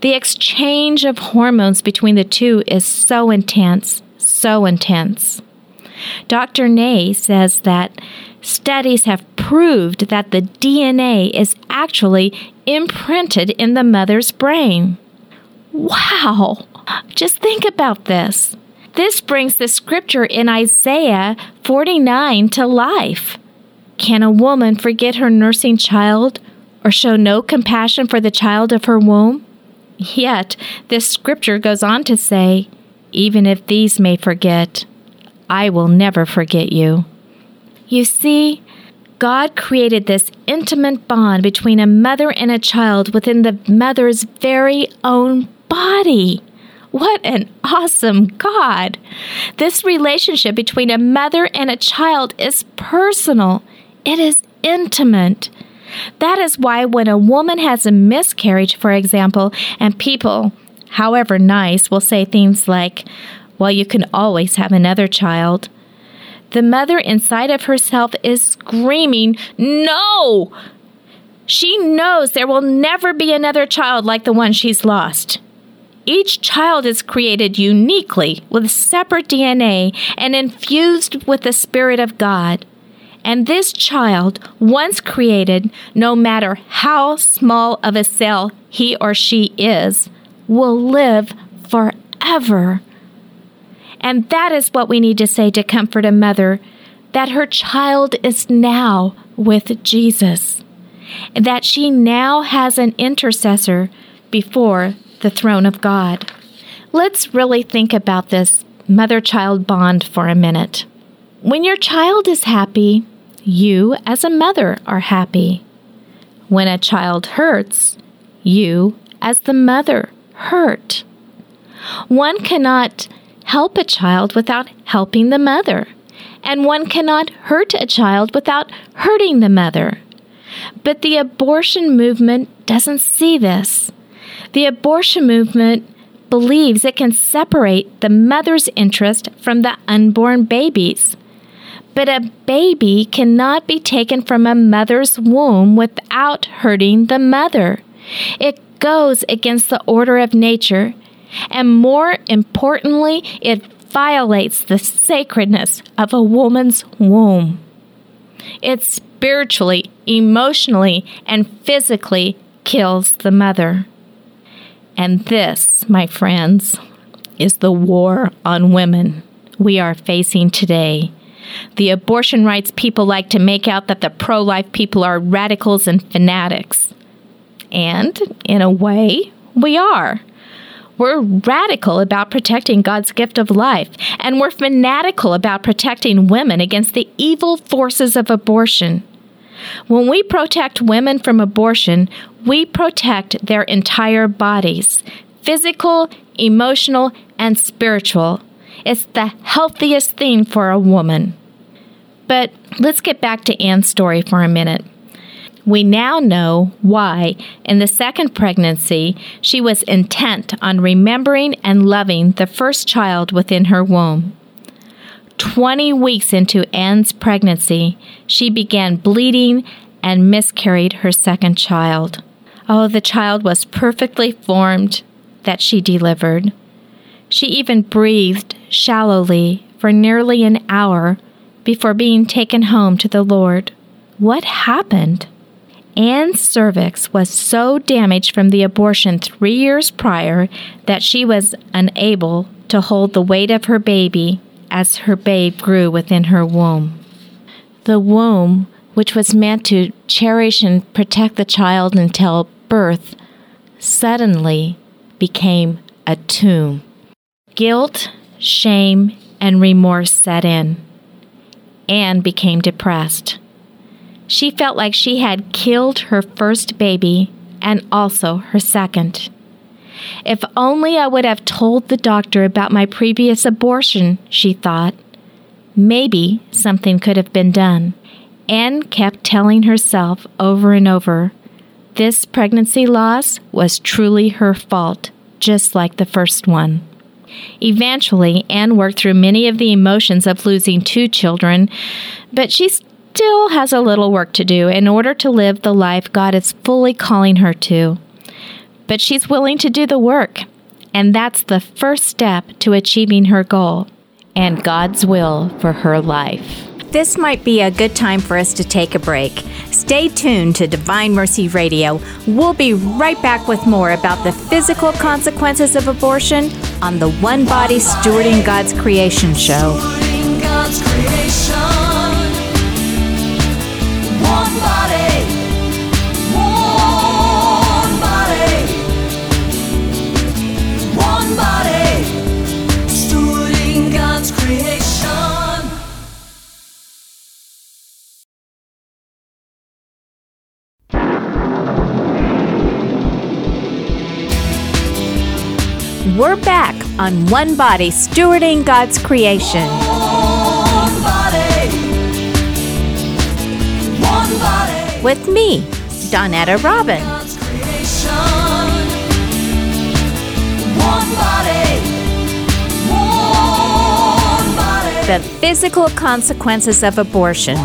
The 0.00 0.14
exchange 0.14 1.04
of 1.04 1.18
hormones 1.18 1.82
between 1.82 2.14
the 2.14 2.24
two 2.24 2.62
is 2.66 2.84
so 2.84 3.30
intense, 3.30 4.02
so 4.18 4.66
intense. 4.66 5.42
Dr. 6.28 6.68
Ney 6.68 7.12
says 7.12 7.60
that 7.60 8.00
studies 8.40 9.04
have 9.04 9.24
proved 9.36 10.08
that 10.08 10.30
the 10.30 10.42
DNA 10.42 11.30
is 11.30 11.54
actually 11.68 12.32
imprinted 12.66 13.50
in 13.50 13.74
the 13.74 13.84
mother's 13.84 14.32
brain. 14.32 14.96
Wow! 15.72 16.66
Just 17.08 17.38
think 17.38 17.64
about 17.64 18.06
this. 18.06 18.56
This 18.94 19.20
brings 19.20 19.56
the 19.56 19.68
scripture 19.68 20.24
in 20.24 20.48
Isaiah 20.48 21.36
49 21.64 22.48
to 22.50 22.66
life. 22.66 23.38
Can 23.98 24.22
a 24.22 24.30
woman 24.30 24.76
forget 24.76 25.16
her 25.16 25.30
nursing 25.30 25.76
child 25.76 26.40
or 26.84 26.90
show 26.90 27.16
no 27.16 27.42
compassion 27.42 28.08
for 28.08 28.20
the 28.20 28.30
child 28.30 28.72
of 28.72 28.86
her 28.86 28.98
womb? 28.98 29.46
Yet, 30.00 30.56
this 30.88 31.06
scripture 31.06 31.58
goes 31.58 31.82
on 31.82 32.04
to 32.04 32.16
say, 32.16 32.70
Even 33.12 33.44
if 33.44 33.66
these 33.66 34.00
may 34.00 34.16
forget, 34.16 34.86
I 35.50 35.68
will 35.68 35.88
never 35.88 36.24
forget 36.24 36.72
you. 36.72 37.04
You 37.86 38.06
see, 38.06 38.62
God 39.18 39.56
created 39.56 40.06
this 40.06 40.30
intimate 40.46 41.06
bond 41.06 41.42
between 41.42 41.78
a 41.78 41.86
mother 41.86 42.30
and 42.30 42.50
a 42.50 42.58
child 42.58 43.12
within 43.12 43.42
the 43.42 43.58
mother's 43.68 44.24
very 44.24 44.88
own 45.04 45.50
body. 45.68 46.42
What 46.92 47.20
an 47.22 47.50
awesome 47.62 48.26
God! 48.26 48.96
This 49.58 49.84
relationship 49.84 50.54
between 50.54 50.88
a 50.88 50.96
mother 50.96 51.50
and 51.52 51.70
a 51.70 51.76
child 51.76 52.32
is 52.38 52.62
personal, 52.76 53.62
it 54.06 54.18
is 54.18 54.42
intimate. 54.62 55.50
That 56.18 56.38
is 56.38 56.58
why 56.58 56.84
when 56.84 57.08
a 57.08 57.18
woman 57.18 57.58
has 57.58 57.86
a 57.86 57.92
miscarriage, 57.92 58.76
for 58.76 58.92
example, 58.92 59.52
and 59.78 59.98
people, 59.98 60.52
however 60.90 61.38
nice, 61.38 61.90
will 61.90 62.00
say 62.00 62.24
things 62.24 62.68
like, 62.68 63.06
Well, 63.58 63.70
you 63.70 63.86
can 63.86 64.06
always 64.12 64.56
have 64.56 64.72
another 64.72 65.06
child. 65.06 65.68
The 66.52 66.62
mother 66.62 66.98
inside 66.98 67.50
of 67.50 67.64
herself 67.64 68.12
is 68.22 68.42
screaming, 68.42 69.36
No! 69.56 70.52
She 71.46 71.78
knows 71.78 72.32
there 72.32 72.46
will 72.46 72.62
never 72.62 73.12
be 73.12 73.32
another 73.32 73.66
child 73.66 74.04
like 74.04 74.24
the 74.24 74.32
one 74.32 74.52
she's 74.52 74.84
lost. 74.84 75.40
Each 76.06 76.40
child 76.40 76.86
is 76.86 77.02
created 77.02 77.58
uniquely 77.58 78.42
with 78.50 78.70
separate 78.70 79.28
DNA 79.28 79.96
and 80.16 80.34
infused 80.34 81.24
with 81.26 81.42
the 81.42 81.52
Spirit 81.52 82.00
of 82.00 82.18
God. 82.18 82.66
And 83.24 83.46
this 83.46 83.72
child, 83.72 84.38
once 84.58 85.00
created, 85.00 85.70
no 85.94 86.16
matter 86.16 86.54
how 86.68 87.16
small 87.16 87.78
of 87.82 87.96
a 87.96 88.04
cell 88.04 88.50
he 88.68 88.96
or 88.96 89.14
she 89.14 89.52
is, 89.58 90.08
will 90.48 90.78
live 90.80 91.32
forever. 91.68 92.80
And 94.00 94.28
that 94.30 94.52
is 94.52 94.68
what 94.68 94.88
we 94.88 95.00
need 95.00 95.18
to 95.18 95.26
say 95.26 95.50
to 95.50 95.62
comfort 95.62 96.06
a 96.06 96.12
mother 96.12 96.60
that 97.12 97.30
her 97.30 97.46
child 97.46 98.14
is 98.22 98.48
now 98.48 99.14
with 99.36 99.82
Jesus, 99.82 100.64
that 101.34 101.64
she 101.64 101.90
now 101.90 102.42
has 102.42 102.78
an 102.78 102.94
intercessor 102.98 103.90
before 104.30 104.94
the 105.20 105.30
throne 105.30 105.66
of 105.66 105.80
God. 105.80 106.30
Let's 106.92 107.34
really 107.34 107.62
think 107.62 107.92
about 107.92 108.30
this 108.30 108.64
mother 108.88 109.20
child 109.20 109.66
bond 109.66 110.04
for 110.04 110.28
a 110.28 110.34
minute. 110.34 110.86
When 111.42 111.64
your 111.64 111.76
child 111.76 112.28
is 112.28 112.44
happy, 112.44 113.06
you 113.44 113.96
as 114.04 114.24
a 114.24 114.28
mother 114.28 114.76
are 114.86 115.00
happy. 115.00 115.64
When 116.48 116.68
a 116.68 116.76
child 116.76 117.28
hurts, 117.28 117.96
you 118.42 118.98
as 119.22 119.38
the 119.40 119.54
mother 119.54 120.10
hurt. 120.34 121.02
One 122.08 122.40
cannot 122.40 123.08
help 123.44 123.78
a 123.78 123.84
child 123.84 124.34
without 124.34 124.68
helping 124.84 125.30
the 125.30 125.38
mother, 125.38 125.88
and 126.44 126.66
one 126.66 126.84
cannot 126.84 127.30
hurt 127.30 127.72
a 127.72 127.86
child 127.86 128.34
without 128.34 128.70
hurting 128.96 129.40
the 129.40 129.48
mother. 129.48 129.98
But 130.84 131.00
the 131.00 131.16
abortion 131.16 131.96
movement 131.96 132.50
doesn't 132.66 132.98
see 132.98 133.38
this. 133.38 133.90
The 134.52 134.66
abortion 134.66 135.26
movement 135.26 135.88
believes 136.28 136.84
it 136.84 136.96
can 136.96 137.12
separate 137.12 138.02
the 138.02 138.10
mother's 138.10 138.68
interest 138.76 139.30
from 139.40 139.62
the 139.62 139.78
unborn 139.88 140.44
babies. 140.44 141.16
But 141.94 142.08
a 142.08 142.30
baby 142.46 143.04
cannot 143.04 143.66
be 143.66 143.80
taken 143.80 144.22
from 144.22 144.46
a 144.46 144.54
mother's 144.54 145.18
womb 145.18 145.76
without 145.76 146.46
hurting 146.46 147.06
the 147.06 147.18
mother. 147.18 147.80
It 148.38 148.60
goes 148.78 149.24
against 149.28 149.70
the 149.70 149.82
order 149.84 150.18
of 150.18 150.32
nature, 150.32 150.94
and 151.50 151.76
more 151.76 152.16
importantly, 152.26 153.22
it 153.40 153.64
violates 153.90 154.62
the 154.62 154.78
sacredness 154.78 155.82
of 155.98 156.12
a 156.12 156.22
woman's 156.22 156.84
womb. 156.98 157.58
It 158.62 158.82
spiritually, 158.82 159.90
emotionally, 160.06 161.04
and 161.26 161.48
physically 161.60 162.36
kills 162.64 163.12
the 163.12 163.30
mother. 163.30 163.86
And 164.96 165.24
this, 165.26 165.88
my 165.88 166.06
friends, 166.06 166.78
is 167.38 167.58
the 167.58 167.72
war 167.72 168.30
on 168.44 168.72
women 168.72 169.22
we 169.58 169.78
are 169.78 169.94
facing 169.94 170.50
today. 170.50 171.10
The 171.76 171.90
abortion 171.90 172.44
rights 172.44 172.72
people 172.76 173.06
like 173.06 173.30
to 173.30 173.38
make 173.38 173.68
out 173.68 173.86
that 173.86 174.00
the 174.00 174.10
pro 174.10 174.42
life 174.42 174.70
people 174.72 175.04
are 175.04 175.18
radicals 175.18 175.86
and 175.86 176.02
fanatics. 176.12 176.92
And, 177.72 178.20
in 178.44 178.62
a 178.62 178.70
way, 178.70 179.32
we 179.54 179.76
are. 179.76 180.20
We're 180.98 181.20
radical 181.20 181.98
about 181.98 182.30
protecting 182.30 182.82
God's 182.82 183.12
gift 183.12 183.38
of 183.38 183.50
life, 183.50 183.88
and 184.18 184.38
we're 184.38 184.50
fanatical 184.50 185.32
about 185.32 185.62
protecting 185.62 186.26
women 186.26 186.60
against 186.60 186.92
the 186.92 187.08
evil 187.16 187.56
forces 187.56 188.16
of 188.16 188.28
abortion. 188.28 189.02
When 189.86 190.08
we 190.08 190.22
protect 190.22 190.82
women 190.82 191.18
from 191.18 191.40
abortion, 191.40 192.08
we 192.44 192.66
protect 192.66 193.44
their 193.44 193.62
entire 193.62 194.28
bodies 194.28 195.02
physical, 195.42 196.10
emotional, 196.34 197.12
and 197.38 197.58
spiritual. 197.58 198.42
It's 198.84 199.06
the 199.06 199.28
healthiest 199.42 200.18
thing 200.18 200.44
for 200.44 200.68
a 200.68 200.78
woman. 200.78 201.34
But 202.30 202.52
let's 202.78 203.00
get 203.00 203.20
back 203.20 203.42
to 203.46 203.60
Anne's 203.60 203.88
story 203.88 204.22
for 204.22 204.44
a 204.44 204.48
minute. 204.48 204.84
We 205.66 205.82
now 205.82 206.20
know 206.20 206.70
why, 206.80 207.34
in 207.64 207.80
the 207.80 207.88
second 207.88 208.36
pregnancy, 208.36 209.16
she 209.40 209.60
was 209.60 209.82
intent 209.82 210.54
on 210.62 210.80
remembering 210.80 211.56
and 211.64 211.84
loving 211.84 212.30
the 212.30 212.46
first 212.46 212.86
child 212.86 213.32
within 213.32 213.64
her 213.64 213.82
womb. 213.82 214.36
Twenty 215.38 215.92
weeks 215.92 216.32
into 216.32 216.72
Anne's 216.72 217.10
pregnancy, 217.10 217.98
she 218.28 218.48
began 218.48 218.94
bleeding 218.94 219.64
and 220.00 220.30
miscarried 220.30 220.92
her 221.02 221.10
second 221.10 221.56
child. 221.56 222.22
Oh, 222.68 222.86
the 222.86 223.00
child 223.00 223.42
was 223.42 223.64
perfectly 223.64 224.30
formed 224.30 225.02
that 225.42 225.60
she 225.60 225.80
delivered. 225.80 226.52
She 227.28 227.46
even 227.46 227.82
breathed 227.82 228.54
shallowly 228.68 229.66
for 229.78 229.92
nearly 229.92 230.44
an 230.44 230.64
hour 230.68 231.18
before 231.70 231.94
being 231.94 232.26
taken 232.26 232.62
home 232.62 232.98
to 232.98 233.06
the 233.06 233.22
Lord. 233.22 233.70
What 234.18 234.42
happened? 234.42 235.28
Anne's 235.96 236.40
cervix 236.40 237.12
was 237.12 237.30
so 237.30 237.78
damaged 237.78 238.34
from 238.34 238.48
the 238.48 238.64
abortion 238.64 239.20
three 239.20 239.54
years 239.54 239.88
prior 239.92 240.48
that 240.86 241.00
she 241.00 241.24
was 241.24 241.54
unable 241.72 242.48
to 242.66 242.80
hold 242.80 243.12
the 243.12 243.22
weight 243.22 243.52
of 243.52 243.66
her 243.66 243.78
baby 243.78 244.40
as 244.68 244.96
her 245.06 245.14
babe 245.14 245.58
grew 245.58 245.88
within 245.92 246.24
her 246.24 246.44
womb. 246.44 246.98
The 247.84 248.00
womb, 248.00 248.66
which 248.94 249.14
was 249.14 249.32
meant 249.32 249.64
to 249.66 249.92
cherish 250.08 250.64
and 250.64 250.92
protect 250.92 251.36
the 251.36 251.44
child 251.44 251.96
until 251.96 252.48
birth, 252.68 253.14
suddenly 253.78 254.76
became 255.20 255.78
a 256.04 256.16
tomb. 256.16 256.82
Guilt, 257.54 258.10
shame, 258.40 259.16
and 259.40 259.60
remorse 259.60 260.10
set 260.10 260.44
in. 260.44 260.89
Anne 261.90 262.20
became 262.20 262.60
depressed. 262.60 263.38
She 264.26 264.50
felt 264.50 264.76
like 264.76 264.94
she 264.94 265.18
had 265.18 265.52
killed 265.52 265.98
her 265.98 266.22
first 266.22 266.78
baby 266.78 267.30
and 267.60 267.86
also 267.92 268.38
her 268.38 268.58
second. 268.58 269.28
If 270.24 270.42
only 270.56 270.96
I 270.96 271.06
would 271.06 271.26
have 271.26 271.44
told 271.44 271.88
the 271.88 271.98
doctor 271.98 272.44
about 272.44 272.72
my 272.72 272.86
previous 272.86 273.44
abortion, 273.44 274.18
she 274.30 274.54
thought. 274.54 274.94
Maybe 275.76 276.40
something 276.50 276.98
could 276.98 277.18
have 277.18 277.32
been 277.34 277.50
done. 277.52 277.92
Anne 278.48 278.84
kept 278.84 279.24
telling 279.24 279.64
herself 279.64 280.26
over 280.38 280.72
and 280.72 280.88
over 280.88 281.32
this 282.00 282.24
pregnancy 282.24 282.86
loss 282.86 283.40
was 283.52 283.78
truly 283.78 284.30
her 284.30 284.54
fault, 284.54 285.10
just 285.38 285.74
like 285.74 285.96
the 285.96 286.06
first 286.06 286.46
one. 286.46 286.80
Eventually, 287.60 288.44
Anne 288.48 288.76
worked 288.76 288.98
through 288.98 289.14
many 289.14 289.48
of 289.48 289.58
the 289.58 289.72
emotions 289.72 290.26
of 290.26 290.46
losing 290.46 290.80
two 290.80 291.08
children, 291.08 291.68
but 292.32 292.52
she 292.52 292.68
still 292.68 293.48
has 293.50 293.72
a 293.72 293.80
little 293.80 294.12
work 294.12 294.32
to 294.34 294.44
do 294.44 294.68
in 294.68 294.88
order 294.88 295.14
to 295.14 295.30
live 295.30 295.62
the 295.62 295.74
life 295.74 296.12
God 296.12 296.34
is 296.34 296.52
fully 296.64 296.94
calling 296.94 297.36
her 297.36 297.52
to. 297.54 297.98
But 298.86 299.00
she's 299.00 299.28
willing 299.28 299.58
to 299.58 299.70
do 299.70 299.86
the 299.86 299.98
work, 299.98 300.40
and 300.94 301.14
that's 301.14 301.42
the 301.42 301.60
first 301.60 302.04
step 302.04 302.44
to 302.60 302.72
achieving 302.72 303.26
her 303.26 303.44
goal 303.44 303.88
and 304.34 304.62
God's 304.62 305.04
will 305.04 305.48
for 305.58 305.72
her 305.72 306.00
life. 306.00 306.69
This 306.90 307.16
might 307.16 307.44
be 307.44 307.60
a 307.60 307.70
good 307.70 307.94
time 307.94 308.18
for 308.18 308.36
us 308.36 308.52
to 308.54 308.64
take 308.64 308.96
a 308.96 308.98
break. 308.98 309.44
Stay 309.70 310.08
tuned 310.08 310.56
to 310.56 310.66
Divine 310.66 311.12
Mercy 311.14 311.46
Radio. 311.46 312.00
We'll 312.26 312.52
be 312.52 312.74
right 312.74 313.20
back 313.22 313.46
with 313.46 313.64
more 313.64 313.92
about 313.92 314.24
the 314.24 314.32
physical 314.32 314.90
consequences 314.92 315.76
of 315.76 315.86
abortion 315.86 316.50
on 316.82 316.98
the 316.98 317.12
One 317.20 317.44
Body 317.44 317.78
Stewarding 317.78 318.44
God's 318.44 318.72
Creation 318.72 319.34
show. 319.34 319.78
We're 346.18 346.36
back 346.36 346.74
on 346.98 347.26
One 347.26 347.56
Body 347.56 347.90
Stewarding 347.90 348.64
God's 348.64 348.98
Creation. 348.98 349.66
One 349.66 351.02
body. 351.02 351.68
One 354.02 354.38
body. 354.40 355.02
With 355.02 355.28
me, 355.28 355.60
Donetta 356.10 356.62
Robin. 356.64 357.00
The 365.06 365.20
physical 365.40 365.88
consequences 365.90 366.82
of 366.82 366.98
abortion. 366.98 367.56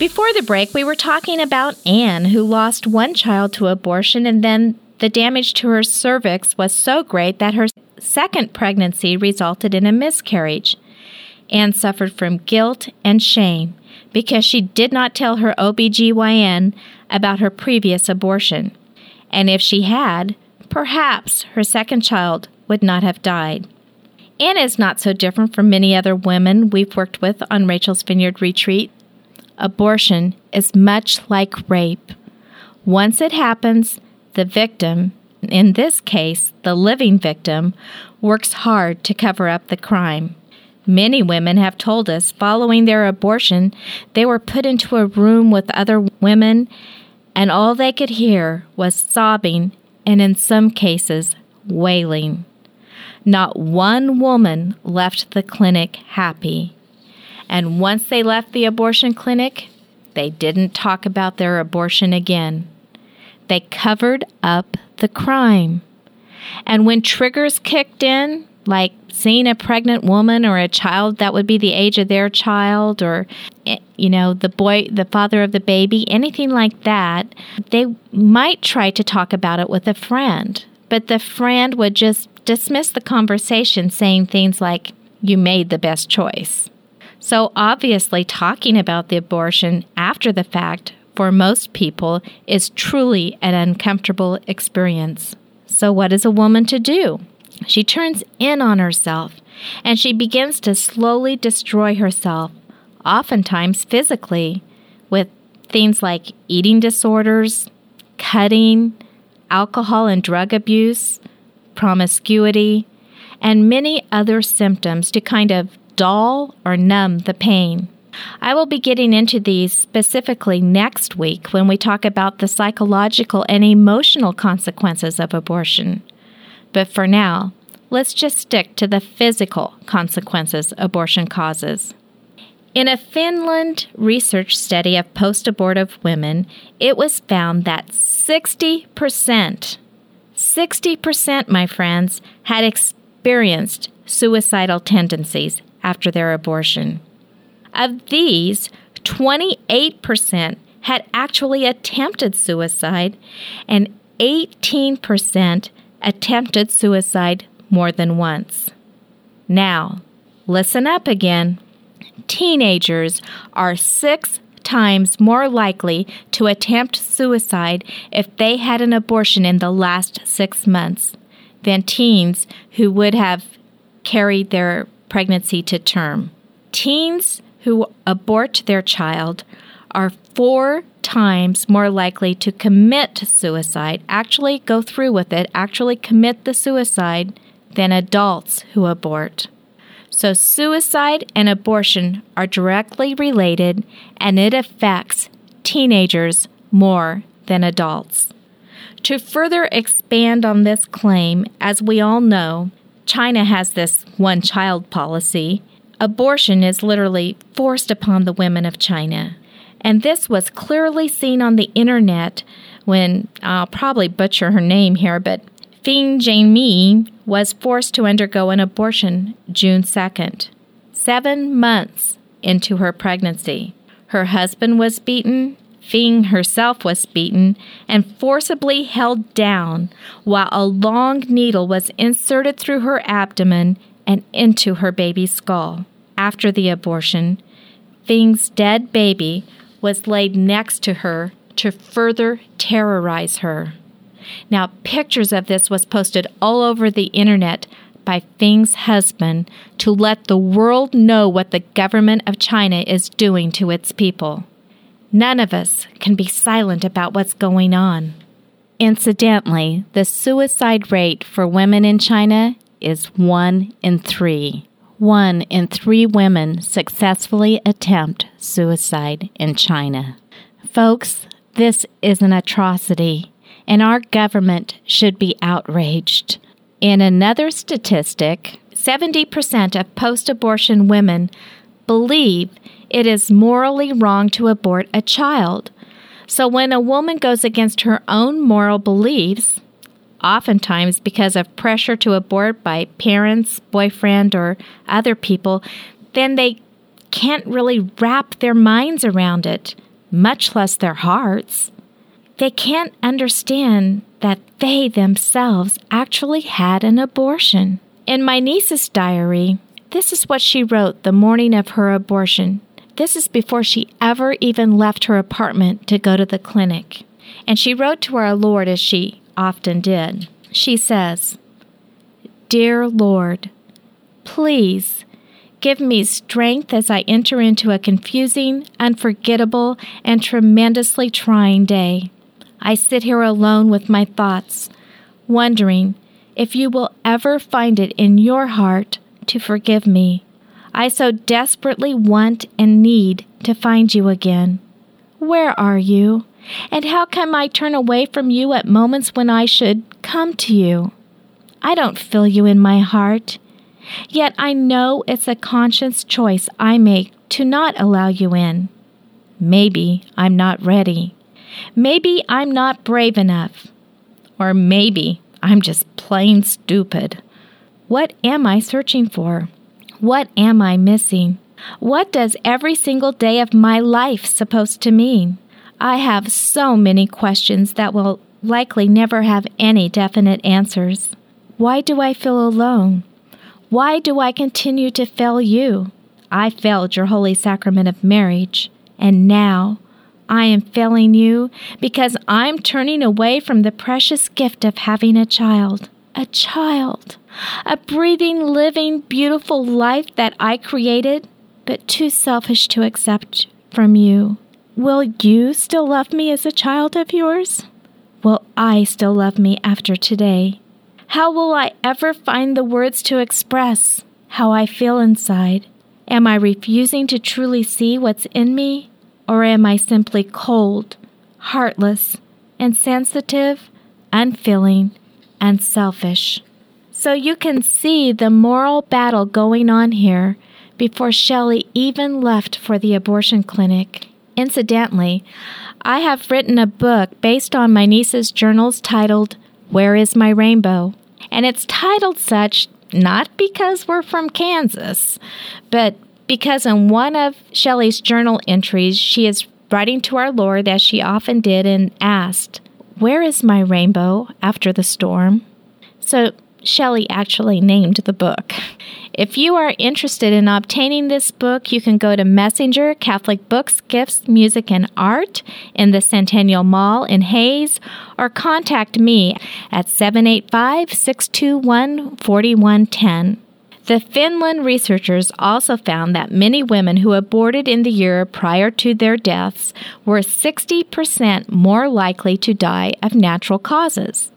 Before 0.00 0.32
the 0.32 0.42
break, 0.42 0.72
we 0.72 0.82
were 0.82 0.94
talking 0.94 1.42
about 1.42 1.76
Anne, 1.86 2.24
who 2.24 2.42
lost 2.42 2.86
one 2.86 3.12
child 3.12 3.52
to 3.52 3.66
abortion, 3.66 4.24
and 4.24 4.42
then 4.42 4.80
the 4.98 5.10
damage 5.10 5.52
to 5.54 5.68
her 5.68 5.82
cervix 5.82 6.56
was 6.56 6.74
so 6.74 7.02
great 7.02 7.38
that 7.38 7.52
her 7.52 7.66
second 7.98 8.54
pregnancy 8.54 9.14
resulted 9.18 9.74
in 9.74 9.84
a 9.84 9.92
miscarriage. 9.92 10.78
Anne 11.50 11.74
suffered 11.74 12.14
from 12.14 12.38
guilt 12.38 12.88
and 13.04 13.22
shame 13.22 13.74
because 14.10 14.42
she 14.42 14.62
did 14.62 14.90
not 14.90 15.14
tell 15.14 15.36
her 15.36 15.54
OBGYN 15.58 16.72
about 17.10 17.40
her 17.40 17.50
previous 17.50 18.08
abortion. 18.08 18.74
And 19.30 19.50
if 19.50 19.60
she 19.60 19.82
had, 19.82 20.34
perhaps 20.70 21.42
her 21.52 21.62
second 21.62 22.00
child 22.00 22.48
would 22.68 22.82
not 22.82 23.02
have 23.02 23.20
died. 23.20 23.68
Anne 24.40 24.56
is 24.56 24.78
not 24.78 24.98
so 24.98 25.12
different 25.12 25.54
from 25.54 25.68
many 25.68 25.94
other 25.94 26.16
women 26.16 26.70
we've 26.70 26.96
worked 26.96 27.20
with 27.20 27.42
on 27.50 27.66
Rachel's 27.66 28.02
Vineyard 28.02 28.40
Retreat 28.40 28.90
abortion 29.60 30.34
is 30.52 30.74
much 30.74 31.20
like 31.28 31.68
rape. 31.68 32.12
Once 32.84 33.20
it 33.20 33.32
happens, 33.32 34.00
the 34.34 34.44
victim, 34.44 35.12
in 35.42 35.74
this 35.74 36.00
case, 36.00 36.52
the 36.62 36.74
living 36.74 37.18
victim, 37.18 37.74
works 38.20 38.52
hard 38.52 39.04
to 39.04 39.14
cover 39.14 39.48
up 39.48 39.68
the 39.68 39.76
crime. 39.76 40.34
Many 40.86 41.22
women 41.22 41.56
have 41.56 41.78
told 41.78 42.10
us 42.10 42.32
following 42.32 42.84
their 42.84 43.06
abortion, 43.06 43.72
they 44.14 44.26
were 44.26 44.38
put 44.38 44.66
into 44.66 44.96
a 44.96 45.06
room 45.06 45.50
with 45.50 45.70
other 45.70 46.00
women, 46.20 46.68
and 47.34 47.50
all 47.50 47.74
they 47.74 47.92
could 47.92 48.10
hear 48.10 48.64
was 48.76 48.94
sobbing 48.94 49.72
and, 50.06 50.20
in 50.20 50.34
some 50.34 50.70
cases, 50.70 51.36
wailing. 51.66 52.44
Not 53.24 53.58
one 53.58 54.18
woman 54.18 54.74
left 54.82 55.32
the 55.32 55.42
clinic 55.42 55.96
happy. 55.96 56.74
And 57.50 57.80
once 57.80 58.08
they 58.08 58.22
left 58.22 58.52
the 58.52 58.64
abortion 58.64 59.12
clinic, 59.12 59.68
they 60.14 60.30
didn't 60.30 60.72
talk 60.72 61.04
about 61.04 61.36
their 61.36 61.58
abortion 61.58 62.12
again. 62.12 62.68
They 63.48 63.60
covered 63.60 64.24
up 64.40 64.76
the 64.98 65.08
crime. 65.08 65.82
And 66.64 66.86
when 66.86 67.02
triggers 67.02 67.58
kicked 67.58 68.04
in, 68.04 68.46
like 68.66 68.92
seeing 69.10 69.48
a 69.48 69.54
pregnant 69.56 70.04
woman 70.04 70.46
or 70.46 70.58
a 70.58 70.68
child 70.68 71.16
that 71.16 71.32
would 71.32 71.46
be 71.46 71.58
the 71.58 71.72
age 71.72 71.98
of 71.98 72.06
their 72.06 72.28
child 72.30 73.02
or 73.02 73.26
eh, 73.66 73.78
you 73.96 74.08
know 74.08 74.34
the 74.34 74.50
boy 74.50 74.86
the 74.92 75.06
father 75.06 75.42
of 75.42 75.52
the 75.52 75.60
baby 75.60 76.08
anything 76.10 76.50
like 76.50 76.82
that 76.82 77.34
they 77.70 77.86
might 78.12 78.60
try 78.60 78.90
to 78.90 79.02
talk 79.02 79.32
about 79.32 79.58
it 79.58 79.70
with 79.70 79.88
a 79.88 79.94
friend 79.94 80.66
but 80.90 81.06
the 81.06 81.18
friend 81.18 81.74
would 81.74 81.94
just 81.94 82.28
dismiss 82.44 82.90
the 82.90 83.00
conversation 83.00 83.88
saying 83.88 84.26
things 84.26 84.60
like 84.60 84.92
you 85.22 85.38
made 85.38 85.70
the 85.70 85.78
best 85.78 86.10
choice 86.10 86.68
so 87.20 87.52
obviously 87.54 88.24
talking 88.24 88.76
about 88.76 89.08
the 89.08 89.16
abortion 89.16 89.84
after 89.96 90.32
the 90.32 90.44
fact 90.44 90.94
for 91.14 91.30
most 91.30 91.74
people 91.74 92.22
is 92.46 92.70
truly 92.70 93.38
an 93.42 93.54
uncomfortable 93.54 94.38
experience. 94.46 95.36
So 95.66 95.92
what 95.92 96.12
is 96.12 96.24
a 96.24 96.30
woman 96.30 96.64
to 96.66 96.78
do? 96.78 97.20
She 97.66 97.84
turns 97.84 98.24
in 98.38 98.62
on 98.62 98.78
herself 98.78 99.34
and 99.84 99.98
she 99.98 100.14
begins 100.14 100.60
to 100.60 100.74
slowly 100.74 101.36
destroy 101.36 101.94
herself, 101.94 102.52
oftentimes 103.04 103.84
physically, 103.84 104.62
with 105.10 105.28
things 105.68 106.02
like 106.02 106.32
eating 106.48 106.80
disorders, 106.80 107.68
cutting, 108.16 108.94
alcohol 109.50 110.06
and 110.06 110.22
drug 110.22 110.54
abuse, 110.54 111.20
promiscuity, 111.74 112.86
and 113.42 113.68
many 113.68 114.06
other 114.10 114.40
symptoms 114.40 115.10
to 115.10 115.20
kind 115.20 115.50
of 115.50 115.76
dull 115.96 116.54
or 116.64 116.76
numb 116.76 117.18
the 117.20 117.34
pain. 117.34 117.88
I 118.40 118.54
will 118.54 118.66
be 118.66 118.78
getting 118.78 119.12
into 119.12 119.40
these 119.40 119.72
specifically 119.72 120.60
next 120.60 121.16
week 121.16 121.48
when 121.48 121.68
we 121.68 121.76
talk 121.76 122.04
about 122.04 122.38
the 122.38 122.48
psychological 122.48 123.44
and 123.48 123.64
emotional 123.64 124.32
consequences 124.32 125.20
of 125.20 125.34
abortion. 125.34 126.02
But 126.72 126.88
for 126.88 127.06
now, 127.06 127.52
let's 127.90 128.14
just 128.14 128.38
stick 128.38 128.76
to 128.76 128.86
the 128.86 129.00
physical 129.00 129.74
consequences 129.86 130.72
abortion 130.78 131.26
causes. 131.26 131.94
In 132.72 132.86
a 132.86 132.96
Finland 132.96 133.88
research 133.96 134.56
study 134.56 134.96
of 134.96 135.12
post 135.12 135.48
abortive 135.48 135.98
women, 136.04 136.46
it 136.78 136.96
was 136.96 137.18
found 137.20 137.64
that 137.64 137.88
60%, 137.88 138.86
60%, 140.36 141.48
my 141.48 141.66
friends, 141.66 142.22
had 142.44 142.62
experienced 142.62 143.90
suicidal 144.06 144.78
tendencies 144.78 145.62
after 145.82 146.10
their 146.10 146.32
abortion. 146.32 147.00
Of 147.74 148.06
these, 148.06 148.70
28% 149.04 150.56
had 150.82 151.04
actually 151.12 151.66
attempted 151.66 152.34
suicide, 152.34 153.16
and 153.68 153.94
18% 154.18 155.70
attempted 156.02 156.70
suicide 156.70 157.46
more 157.68 157.92
than 157.92 158.16
once. 158.16 158.70
Now, 159.48 160.00
listen 160.46 160.86
up 160.86 161.06
again. 161.06 161.58
Teenagers 162.26 163.20
are 163.52 163.76
six 163.76 164.40
times 164.62 165.18
more 165.18 165.48
likely 165.48 166.06
to 166.32 166.46
attempt 166.46 166.96
suicide 166.96 167.84
if 168.12 168.34
they 168.36 168.56
had 168.56 168.80
an 168.80 168.92
abortion 168.92 169.44
in 169.44 169.58
the 169.58 169.70
last 169.70 170.20
six 170.24 170.66
months 170.66 171.16
than 171.62 171.82
teens 171.82 172.46
who 172.72 172.90
would 172.90 173.14
have 173.14 173.44
carried 174.04 174.50
their 174.50 174.86
pregnancy 175.10 175.62
to 175.64 175.78
term. 175.78 176.30
Teens 176.72 177.42
who 177.64 177.86
abort 178.06 178.62
their 178.64 178.80
child 178.80 179.44
are 179.90 180.12
four 180.34 180.84
times 181.02 181.68
more 181.68 181.90
likely 181.90 182.34
to 182.36 182.52
commit 182.52 183.18
suicide, 183.18 184.02
actually 184.08 184.60
go 184.60 184.80
through 184.80 185.12
with 185.12 185.32
it, 185.32 185.50
actually 185.54 185.96
commit 185.96 186.44
the 186.44 186.54
suicide, 186.54 187.38
than 187.74 187.92
adults 187.92 188.60
who 188.72 188.86
abort. 188.86 189.48
So, 190.10 190.32
suicide 190.32 191.30
and 191.36 191.48
abortion 191.48 192.22
are 192.36 192.46
directly 192.46 193.14
related 193.14 193.84
and 194.16 194.38
it 194.38 194.52
affects 194.54 195.28
teenagers 195.62 196.48
more 196.70 197.22
than 197.46 197.62
adults. 197.62 198.32
To 199.04 199.18
further 199.18 199.68
expand 199.72 200.44
on 200.44 200.64
this 200.64 200.84
claim, 200.84 201.46
as 201.60 201.80
we 201.80 202.00
all 202.00 202.20
know, 202.20 202.70
China 203.10 203.44
has 203.44 203.70
this 203.70 204.04
one 204.18 204.40
child 204.40 204.88
policy. 204.88 205.64
Abortion 205.98 206.62
is 206.62 206.84
literally 206.84 207.36
forced 207.54 207.90
upon 207.90 208.22
the 208.22 208.32
women 208.32 208.64
of 208.64 208.78
China. 208.78 209.36
And 209.80 210.02
this 210.02 210.28
was 210.28 210.48
clearly 210.48 211.08
seen 211.08 211.42
on 211.42 211.56
the 211.56 211.72
internet 211.74 212.44
when 212.84 213.26
I'll 213.42 213.66
probably 213.66 214.06
butcher 214.06 214.52
her 214.52 214.60
name 214.60 214.94
here, 214.94 215.18
but 215.18 215.42
Feng 215.82 216.20
Jianmei 216.20 217.10
was 217.26 217.52
forced 217.52 217.94
to 217.94 218.06
undergo 218.06 218.50
an 218.50 218.60
abortion 218.60 219.34
June 219.50 219.82
2nd, 219.82 220.48
seven 220.92 221.52
months 221.56 222.16
into 222.44 222.76
her 222.76 222.92
pregnancy. 222.92 223.74
Her 224.08 224.26
husband 224.26 224.78
was 224.78 225.00
beaten, 225.00 225.56
Feng 225.80 226.24
herself 226.24 226.84
was 226.84 227.06
beaten 227.06 227.56
and 227.88 228.06
forcibly 228.18 228.84
held 228.84 229.32
down 229.34 229.90
while 230.24 230.48
a 230.52 230.64
long 230.64 231.20
needle 231.20 231.66
was 231.66 231.90
inserted 231.98 232.58
through 232.58 232.80
her 232.80 233.02
abdomen 233.04 233.78
and 234.06 234.22
into 234.32 234.76
her 234.76 234.92
baby's 234.92 235.32
skull. 235.32 235.86
After 236.16 236.52
the 236.52 236.68
abortion, 236.68 237.40
Feng's 238.06 238.50
dead 238.50 238.92
baby 238.92 239.44
was 239.80 240.06
laid 240.06 240.36
next 240.36 240.82
to 240.82 240.94
her 240.94 241.32
to 241.56 241.70
further 241.70 242.40
terrorize 242.58 243.38
her. 243.38 243.74
Now, 244.50 244.70
pictures 244.84 245.32
of 245.32 245.46
this 245.46 245.70
was 245.70 245.84
posted 245.84 246.26
all 246.40 246.62
over 246.62 246.90
the 246.90 247.06
internet 247.06 247.66
by 248.04 248.22
Feng's 248.38 248.74
husband 248.74 249.50
to 249.78 249.90
let 249.90 250.24
the 250.24 250.38
world 250.38 250.94
know 250.94 251.28
what 251.28 251.50
the 251.50 251.60
government 251.60 252.22
of 252.26 252.38
China 252.38 252.80
is 252.86 253.08
doing 253.08 253.50
to 253.52 253.70
its 253.70 253.92
people. 253.92 254.44
None 255.12 255.40
of 255.40 255.52
us 255.52 255.86
can 255.98 256.14
be 256.14 256.26
silent 256.26 256.84
about 256.84 257.14
what's 257.14 257.32
going 257.32 257.74
on. 257.74 258.14
Incidentally, 258.78 259.84
the 259.92 260.04
suicide 260.04 260.90
rate 260.90 261.24
for 261.24 261.46
women 261.46 261.84
in 261.84 261.98
China 261.98 262.56
is 262.80 263.06
one 263.16 263.74
in 263.82 263.98
three. 263.98 264.68
One 264.98 265.42
in 265.42 265.66
three 265.66 266.06
women 266.06 266.62
successfully 266.62 267.60
attempt 267.66 268.26
suicide 268.38 269.30
in 269.34 269.54
China. 269.54 270.16
Folks, 270.72 271.26
this 271.54 271.84
is 272.00 272.22
an 272.22 272.32
atrocity 272.32 273.32
and 273.66 273.82
our 273.82 274.00
government 274.00 274.80
should 274.84 275.18
be 275.18 275.36
outraged. 275.42 276.38
In 276.80 277.00
another 277.00 277.50
statistic, 277.50 278.58
70% 278.74 279.78
of 279.78 279.94
post 279.94 280.28
abortion 280.28 280.88
women 280.88 281.30
believe 281.90 282.50
it 282.88 283.04
is 283.04 283.32
morally 283.32 283.92
wrong 283.92 284.28
to 284.30 284.46
abort 284.46 284.88
a 284.94 285.02
child. 285.02 285.72
So 286.28 286.46
when 286.46 286.72
a 286.72 286.78
woman 286.78 287.16
goes 287.16 287.42
against 287.42 287.80
her 287.80 288.00
own 288.06 288.40
moral 288.40 288.78
beliefs, 288.78 289.60
oftentimes 290.22 291.00
because 291.00 291.34
of 291.34 291.56
pressure 291.56 291.96
to 291.96 292.12
abort 292.12 292.62
by 292.62 292.84
parents, 292.98 293.58
boyfriend, 293.58 294.36
or 294.36 294.56
other 294.86 295.16
people, 295.16 295.64
then 296.12 296.36
they 296.36 296.60
can't 297.10 297.44
really 297.44 297.80
wrap 297.98 298.38
their 298.38 298.54
minds 298.54 299.04
around 299.04 299.44
it, 299.44 299.74
much 300.12 300.54
less 300.54 300.76
their 300.76 300.94
hearts. 300.94 301.72
They 302.38 302.52
can't 302.52 302.94
understand 303.02 304.02
that 304.20 304.38
they 304.60 304.86
themselves 304.86 305.76
actually 305.90 306.42
had 306.42 306.84
an 306.84 307.00
abortion. 307.00 307.80
In 308.06 308.22
my 308.22 308.38
niece's 308.38 308.88
diary, 308.88 309.58
this 309.90 310.12
is 310.12 310.28
what 310.28 310.40
she 310.40 310.62
wrote 310.62 311.02
the 311.02 311.12
morning 311.12 311.54
of 311.54 311.70
her 311.70 311.92
abortion. 311.92 312.60
This 312.96 313.16
is 313.16 313.28
before 313.28 313.64
she 313.64 313.88
ever 314.00 314.36
even 314.40 314.76
left 314.76 315.04
her 315.04 315.18
apartment 315.18 315.86
to 315.88 315.98
go 315.98 316.16
to 316.16 316.26
the 316.26 316.38
clinic. 316.38 317.02
And 317.46 317.58
she 317.58 317.74
wrote 317.74 318.00
to 318.02 318.16
our 318.16 318.34
Lord 318.34 318.68
as 318.68 318.78
she 318.78 319.20
often 319.36 319.80
did. 319.80 320.28
She 320.52 320.76
says, 320.76 321.38
Dear 322.48 322.88
Lord, 322.88 323.50
please 324.24 325.04
give 325.60 325.80
me 325.80 326.04
strength 326.04 326.72
as 326.72 326.90
I 326.90 327.00
enter 327.02 327.40
into 327.40 327.70
a 327.70 327.78
confusing, 327.78 328.66
unforgettable, 328.78 329.78
and 330.04 330.22
tremendously 330.22 331.10
trying 331.10 331.64
day. 331.64 332.10
I 332.60 332.74
sit 332.74 333.02
here 333.02 333.22
alone 333.22 333.70
with 333.70 333.88
my 333.88 334.04
thoughts, 334.04 334.68
wondering 335.26 335.94
if 336.36 336.54
you 336.54 336.70
will 336.70 336.94
ever 337.04 337.38
find 337.38 337.78
it 337.78 337.92
in 337.92 338.18
your 338.18 338.48
heart 338.48 338.98
to 339.30 339.38
forgive 339.38 339.86
me. 339.86 340.24
I 340.74 340.88
so 340.88 341.12
desperately 341.12 341.94
want 341.94 342.46
and 342.58 342.82
need 342.82 343.24
to 343.44 343.54
find 343.54 343.94
you 343.94 344.08
again. 344.08 344.58
Where 345.20 345.58
are 345.58 345.78
you? 345.78 346.26
And 346.72 346.84
how 346.84 347.06
come 347.06 347.32
I 347.32 347.46
turn 347.46 347.72
away 347.72 348.06
from 348.06 348.30
you 348.30 348.52
at 348.54 348.66
moments 348.66 349.10
when 349.14 349.30
I 349.30 349.44
should 349.44 349.84
come 350.02 350.34
to 350.34 350.54
you? 350.54 350.90
I 351.62 351.76
don't 351.76 351.96
feel 351.98 352.26
you 352.26 352.44
in 352.44 352.58
my 352.58 352.80
heart. 352.80 353.38
Yet 354.08 354.34
I 354.36 354.52
know 354.52 355.04
it's 355.06 355.28
a 355.28 355.36
conscious 355.36 356.02
choice 356.02 356.48
I 356.58 356.78
make 356.78 357.12
to 357.30 357.44
not 357.44 357.80
allow 357.80 358.08
you 358.08 358.34
in. 358.34 358.68
Maybe 359.38 360.02
I'm 360.16 360.34
not 360.34 360.60
ready. 360.60 361.14
Maybe 361.76 362.24
I'm 362.28 362.50
not 362.50 362.82
brave 362.82 363.16
enough. 363.16 363.68
Or 364.40 364.54
maybe 364.54 365.20
I'm 365.40 365.60
just 365.60 365.84
plain 365.96 366.42
stupid. 366.42 367.22
What 367.90 368.12
am 368.22 368.46
I 368.46 368.60
searching 368.60 369.08
for? 369.08 369.48
What 369.98 370.28
am 370.36 370.62
I 370.62 370.76
missing? 370.76 371.38
What 371.80 372.12
does 372.12 372.36
every 372.44 372.76
single 372.76 373.10
day 373.10 373.40
of 373.40 373.52
my 373.52 373.80
life 373.80 374.24
supposed 374.24 374.80
to 374.82 374.92
mean? 374.92 375.38
I 375.80 375.96
have 375.96 376.30
so 376.30 376.76
many 376.76 377.08
questions 377.08 377.72
that 377.72 377.92
will 377.92 378.20
likely 378.44 378.86
never 378.86 379.22
have 379.22 379.44
any 379.58 379.88
definite 379.88 380.40
answers. 380.44 381.08
Why 381.56 381.80
do 381.80 382.00
I 382.00 382.14
feel 382.14 382.46
alone? 382.46 383.02
Why 383.70 383.98
do 383.98 384.20
I 384.20 384.30
continue 384.30 384.92
to 384.92 385.04
fail 385.04 385.40
you? 385.40 385.90
I 386.30 386.50
failed 386.50 386.94
your 386.94 387.06
holy 387.06 387.34
sacrament 387.34 387.88
of 387.88 388.04
marriage, 388.04 388.70
and 389.00 389.26
now 389.26 389.80
I 390.28 390.44
am 390.44 390.60
failing 390.60 391.12
you 391.14 391.50
because 391.80 392.16
I'm 392.28 392.60
turning 392.60 393.02
away 393.02 393.40
from 393.40 393.62
the 393.62 393.72
precious 393.72 394.28
gift 394.28 394.64
of 394.64 394.78
having 394.78 395.16
a 395.16 395.26
child. 395.26 395.88
A 396.14 396.26
child. 396.26 397.16
A 397.64 397.76
breathing, 397.76 398.40
living, 398.42 399.00
beautiful 399.00 399.64
life 399.64 400.14
that 400.16 400.34
I 400.40 400.56
created, 400.56 401.28
but 401.64 401.86
too 401.86 402.10
selfish 402.10 402.68
to 402.68 402.82
accept 402.82 403.46
from 403.72 403.94
you. 403.94 404.36
Will 404.76 405.04
you 405.04 405.54
still 405.54 405.86
love 405.86 406.12
me 406.12 406.30
as 406.30 406.44
a 406.44 406.52
child 406.52 406.96
of 406.96 407.12
yours? 407.12 407.64
Will 408.22 408.44
I 408.56 408.84
still 408.84 409.14
love 409.14 409.38
me 409.38 409.58
after 409.62 409.96
today? 409.96 410.60
How 411.08 411.30
will 411.30 411.54
I 411.54 411.72
ever 411.82 412.12
find 412.12 412.56
the 412.56 412.64
words 412.64 413.02
to 413.04 413.18
express 413.18 414.02
how 414.28 414.52
I 414.52 414.66
feel 414.66 414.98
inside? 414.98 415.66
Am 416.08 416.26
I 416.26 416.34
refusing 416.34 417.06
to 417.06 417.18
truly 417.18 417.62
see 417.62 417.98
what's 417.98 418.26
in 418.32 418.54
me? 418.54 418.90
Or 419.28 419.44
am 419.44 419.64
I 419.64 419.76
simply 419.76 420.24
cold, 420.24 420.96
heartless, 421.38 422.16
insensitive, 422.58 423.70
unfeeling, 424.12 424.90
and 425.40 425.62
selfish? 425.62 426.42
So 426.92 427.12
you 427.12 427.36
can 427.36 427.62
see 427.62 428.12
the 428.12 428.30
moral 428.30 428.82
battle 428.82 429.24
going 429.24 429.70
on 429.70 429.92
here 429.92 430.36
before 430.76 431.12
Shelley 431.12 431.66
even 431.74 432.20
left 432.20 432.56
for 432.56 432.78
the 432.78 432.94
abortion 432.94 433.42
clinic. 433.42 434.08
Incidentally, 434.36 435.24
I 435.82 436.00
have 436.00 436.30
written 436.30 436.58
a 436.58 436.66
book 436.66 437.20
based 437.20 437.54
on 437.54 437.72
my 437.72 437.86
niece's 437.86 438.30
journals 438.30 438.80
titled 438.80 439.36
Where 439.70 439.96
is 439.96 440.16
My 440.16 440.30
Rainbow? 440.30 440.94
And 441.30 441.46
it's 441.46 441.64
titled 441.66 442.18
such 442.18 442.68
not 442.92 443.34
because 443.36 443.86
we're 443.86 444.02
from 444.02 444.30
Kansas, 444.30 445.18
but 445.70 445.96
because 446.26 446.66
in 446.66 446.88
one 446.88 447.16
of 447.16 447.36
Shelley's 447.52 448.00
journal 448.00 448.40
entries, 448.46 448.98
she 448.98 449.26
is 449.26 449.46
writing 449.70 450.00
to 450.02 450.16
our 450.16 450.32
Lord 450.32 450.68
as 450.68 450.82
she 450.82 451.00
often 451.00 451.40
did 451.40 451.66
and 451.66 451.92
asked, 452.00 452.60
Where 453.00 453.22
is 453.22 453.42
my 453.42 453.60
rainbow 453.60 454.28
after 454.42 454.74
the 454.74 454.82
storm? 454.82 455.40
So 456.00 456.32
Shelley 456.62 457.08
actually 457.08 457.58
named 457.58 457.96
the 457.96 458.12
book. 458.12 458.52
If 459.14 459.38
you 459.38 459.54
are 459.54 459.74
interested 459.78 460.34
in 460.34 460.48
obtaining 460.48 461.08
this 461.08 461.30
book, 461.30 461.72
you 461.72 461.80
can 461.80 461.96
go 461.96 462.14
to 462.14 462.24
Messenger 462.24 462.94
Catholic 462.96 463.48
Books, 463.48 463.80
Gifts, 463.88 464.28
Music, 464.28 464.70
and 464.70 464.92
Art 464.98 465.42
in 465.74 465.92
the 465.92 466.02
Centennial 466.02 466.62
Mall 466.62 467.04
in 467.04 467.22
Hays 467.22 467.80
or 468.18 468.28
contact 468.28 468.98
me 468.98 469.34
at 469.72 469.88
785 469.88 470.92
621 470.92 472.16
4110. 472.16 473.40
The 473.90 473.98
Finland 473.98 474.64
researchers 474.64 475.32
also 475.36 475.76
found 475.76 476.14
that 476.14 476.30
many 476.30 476.62
women 476.62 476.98
who 476.98 477.12
aborted 477.12 477.66
in 477.66 477.82
the 477.82 477.90
year 477.90 478.24
prior 478.24 478.70
to 478.70 478.94
their 478.94 479.16
deaths 479.16 479.74
were 480.04 480.20
60% 480.20 481.50
more 481.50 481.88
likely 481.88 482.36
to 482.36 482.54
die 482.54 482.92
of 483.02 483.16
natural 483.16 483.58
causes 483.58 484.30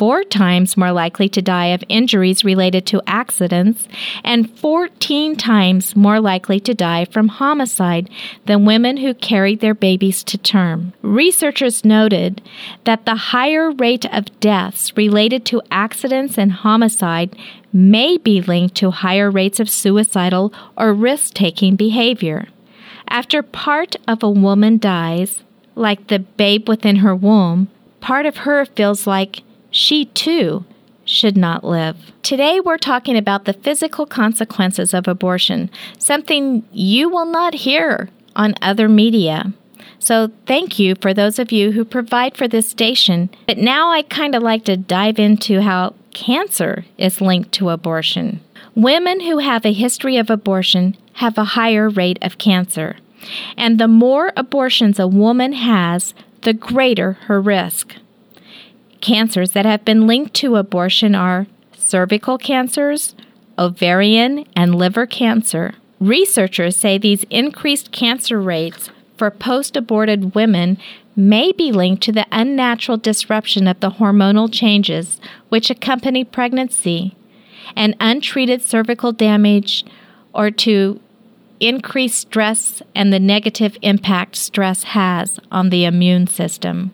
four 0.00 0.24
times 0.24 0.78
more 0.78 0.92
likely 0.92 1.28
to 1.28 1.42
die 1.42 1.66
of 1.66 1.84
injuries 1.90 2.42
related 2.42 2.86
to 2.86 3.02
accidents, 3.06 3.86
and 4.24 4.50
14 4.58 5.36
times 5.36 5.94
more 5.94 6.18
likely 6.18 6.58
to 6.58 6.72
die 6.72 7.04
from 7.04 7.28
homicide 7.28 8.08
than 8.46 8.64
women 8.64 8.96
who 8.96 9.12
carried 9.12 9.60
their 9.60 9.74
babies 9.74 10.24
to 10.24 10.38
term. 10.38 10.94
Researchers 11.02 11.84
noted 11.84 12.40
that 12.84 13.04
the 13.04 13.14
higher 13.14 13.70
rate 13.72 14.06
of 14.06 14.40
deaths 14.40 14.96
related 14.96 15.44
to 15.44 15.60
accidents 15.70 16.38
and 16.38 16.50
homicide 16.50 17.36
may 17.72 18.18
be 18.18 18.40
linked 18.40 18.74
to 18.76 18.90
higher 18.90 19.30
rates 19.30 19.60
of 19.60 19.70
suicidal 19.70 20.52
or 20.76 20.92
risk 20.92 21.34
taking 21.34 21.76
behavior. 21.76 22.48
After 23.08 23.42
part 23.42 23.96
of 24.06 24.22
a 24.22 24.30
woman 24.30 24.78
dies, 24.78 25.42
like 25.74 26.06
the 26.06 26.18
babe 26.20 26.68
within 26.68 26.96
her 26.96 27.14
womb, 27.14 27.68
part 28.00 28.26
of 28.26 28.38
her 28.38 28.64
feels 28.64 29.06
like 29.06 29.42
she 29.70 30.06
too 30.06 30.64
should 31.04 31.36
not 31.36 31.64
live. 31.64 31.96
Today, 32.22 32.60
we're 32.60 32.78
talking 32.78 33.16
about 33.16 33.44
the 33.44 33.52
physical 33.52 34.06
consequences 34.06 34.94
of 34.94 35.08
abortion, 35.08 35.70
something 35.98 36.64
you 36.72 37.08
will 37.08 37.26
not 37.26 37.54
hear 37.54 38.08
on 38.36 38.54
other 38.62 38.88
media. 38.88 39.52
So, 39.98 40.30
thank 40.46 40.78
you 40.78 40.94
for 40.94 41.12
those 41.12 41.38
of 41.38 41.52
you 41.52 41.72
who 41.72 41.84
provide 41.84 42.36
for 42.36 42.48
this 42.48 42.68
station. 42.68 43.28
But 43.46 43.58
now 43.58 43.90
I 43.90 44.02
kind 44.02 44.34
of 44.34 44.42
like 44.42 44.64
to 44.66 44.76
dive 44.76 45.18
into 45.18 45.60
how 45.60 45.94
cancer 46.14 46.84
is 46.98 47.20
linked 47.20 47.52
to 47.52 47.70
abortion. 47.70 48.40
Women 48.74 49.20
who 49.20 49.38
have 49.38 49.64
a 49.64 49.72
history 49.72 50.16
of 50.16 50.30
abortion 50.30 50.96
have 51.14 51.36
a 51.36 51.44
higher 51.44 51.88
rate 51.88 52.18
of 52.22 52.38
cancer. 52.38 52.96
And 53.56 53.78
the 53.78 53.88
more 53.88 54.32
abortions 54.36 54.98
a 54.98 55.06
woman 55.06 55.52
has, 55.52 56.14
the 56.42 56.52
greater 56.52 57.12
her 57.24 57.40
risk. 57.40 57.96
Cancers 59.00 59.52
that 59.52 59.66
have 59.66 59.84
been 59.84 60.06
linked 60.06 60.34
to 60.34 60.56
abortion 60.56 61.14
are 61.14 61.46
cervical 61.76 62.38
cancers, 62.38 63.14
ovarian, 63.58 64.46
and 64.54 64.74
liver 64.74 65.06
cancer. 65.06 65.74
Researchers 65.98 66.76
say 66.76 66.96
these 66.96 67.24
increased 67.30 67.92
cancer 67.92 68.40
rates 68.40 68.90
for 69.16 69.30
post 69.30 69.76
aborted 69.76 70.34
women 70.34 70.78
may 71.20 71.52
be 71.52 71.70
linked 71.70 72.02
to 72.02 72.12
the 72.12 72.26
unnatural 72.32 72.98
disruption 72.98 73.68
of 73.68 73.78
the 73.80 73.90
hormonal 73.90 74.52
changes 74.52 75.20
which 75.48 75.70
accompany 75.70 76.24
pregnancy 76.24 77.14
and 77.76 77.94
untreated 78.00 78.62
cervical 78.62 79.12
damage 79.12 79.84
or 80.32 80.50
to 80.50 81.00
increased 81.60 82.18
stress 82.18 82.82
and 82.94 83.12
the 83.12 83.20
negative 83.20 83.76
impact 83.82 84.34
stress 84.34 84.82
has 84.84 85.38
on 85.52 85.70
the 85.70 85.84
immune 85.84 86.26
system. 86.26 86.90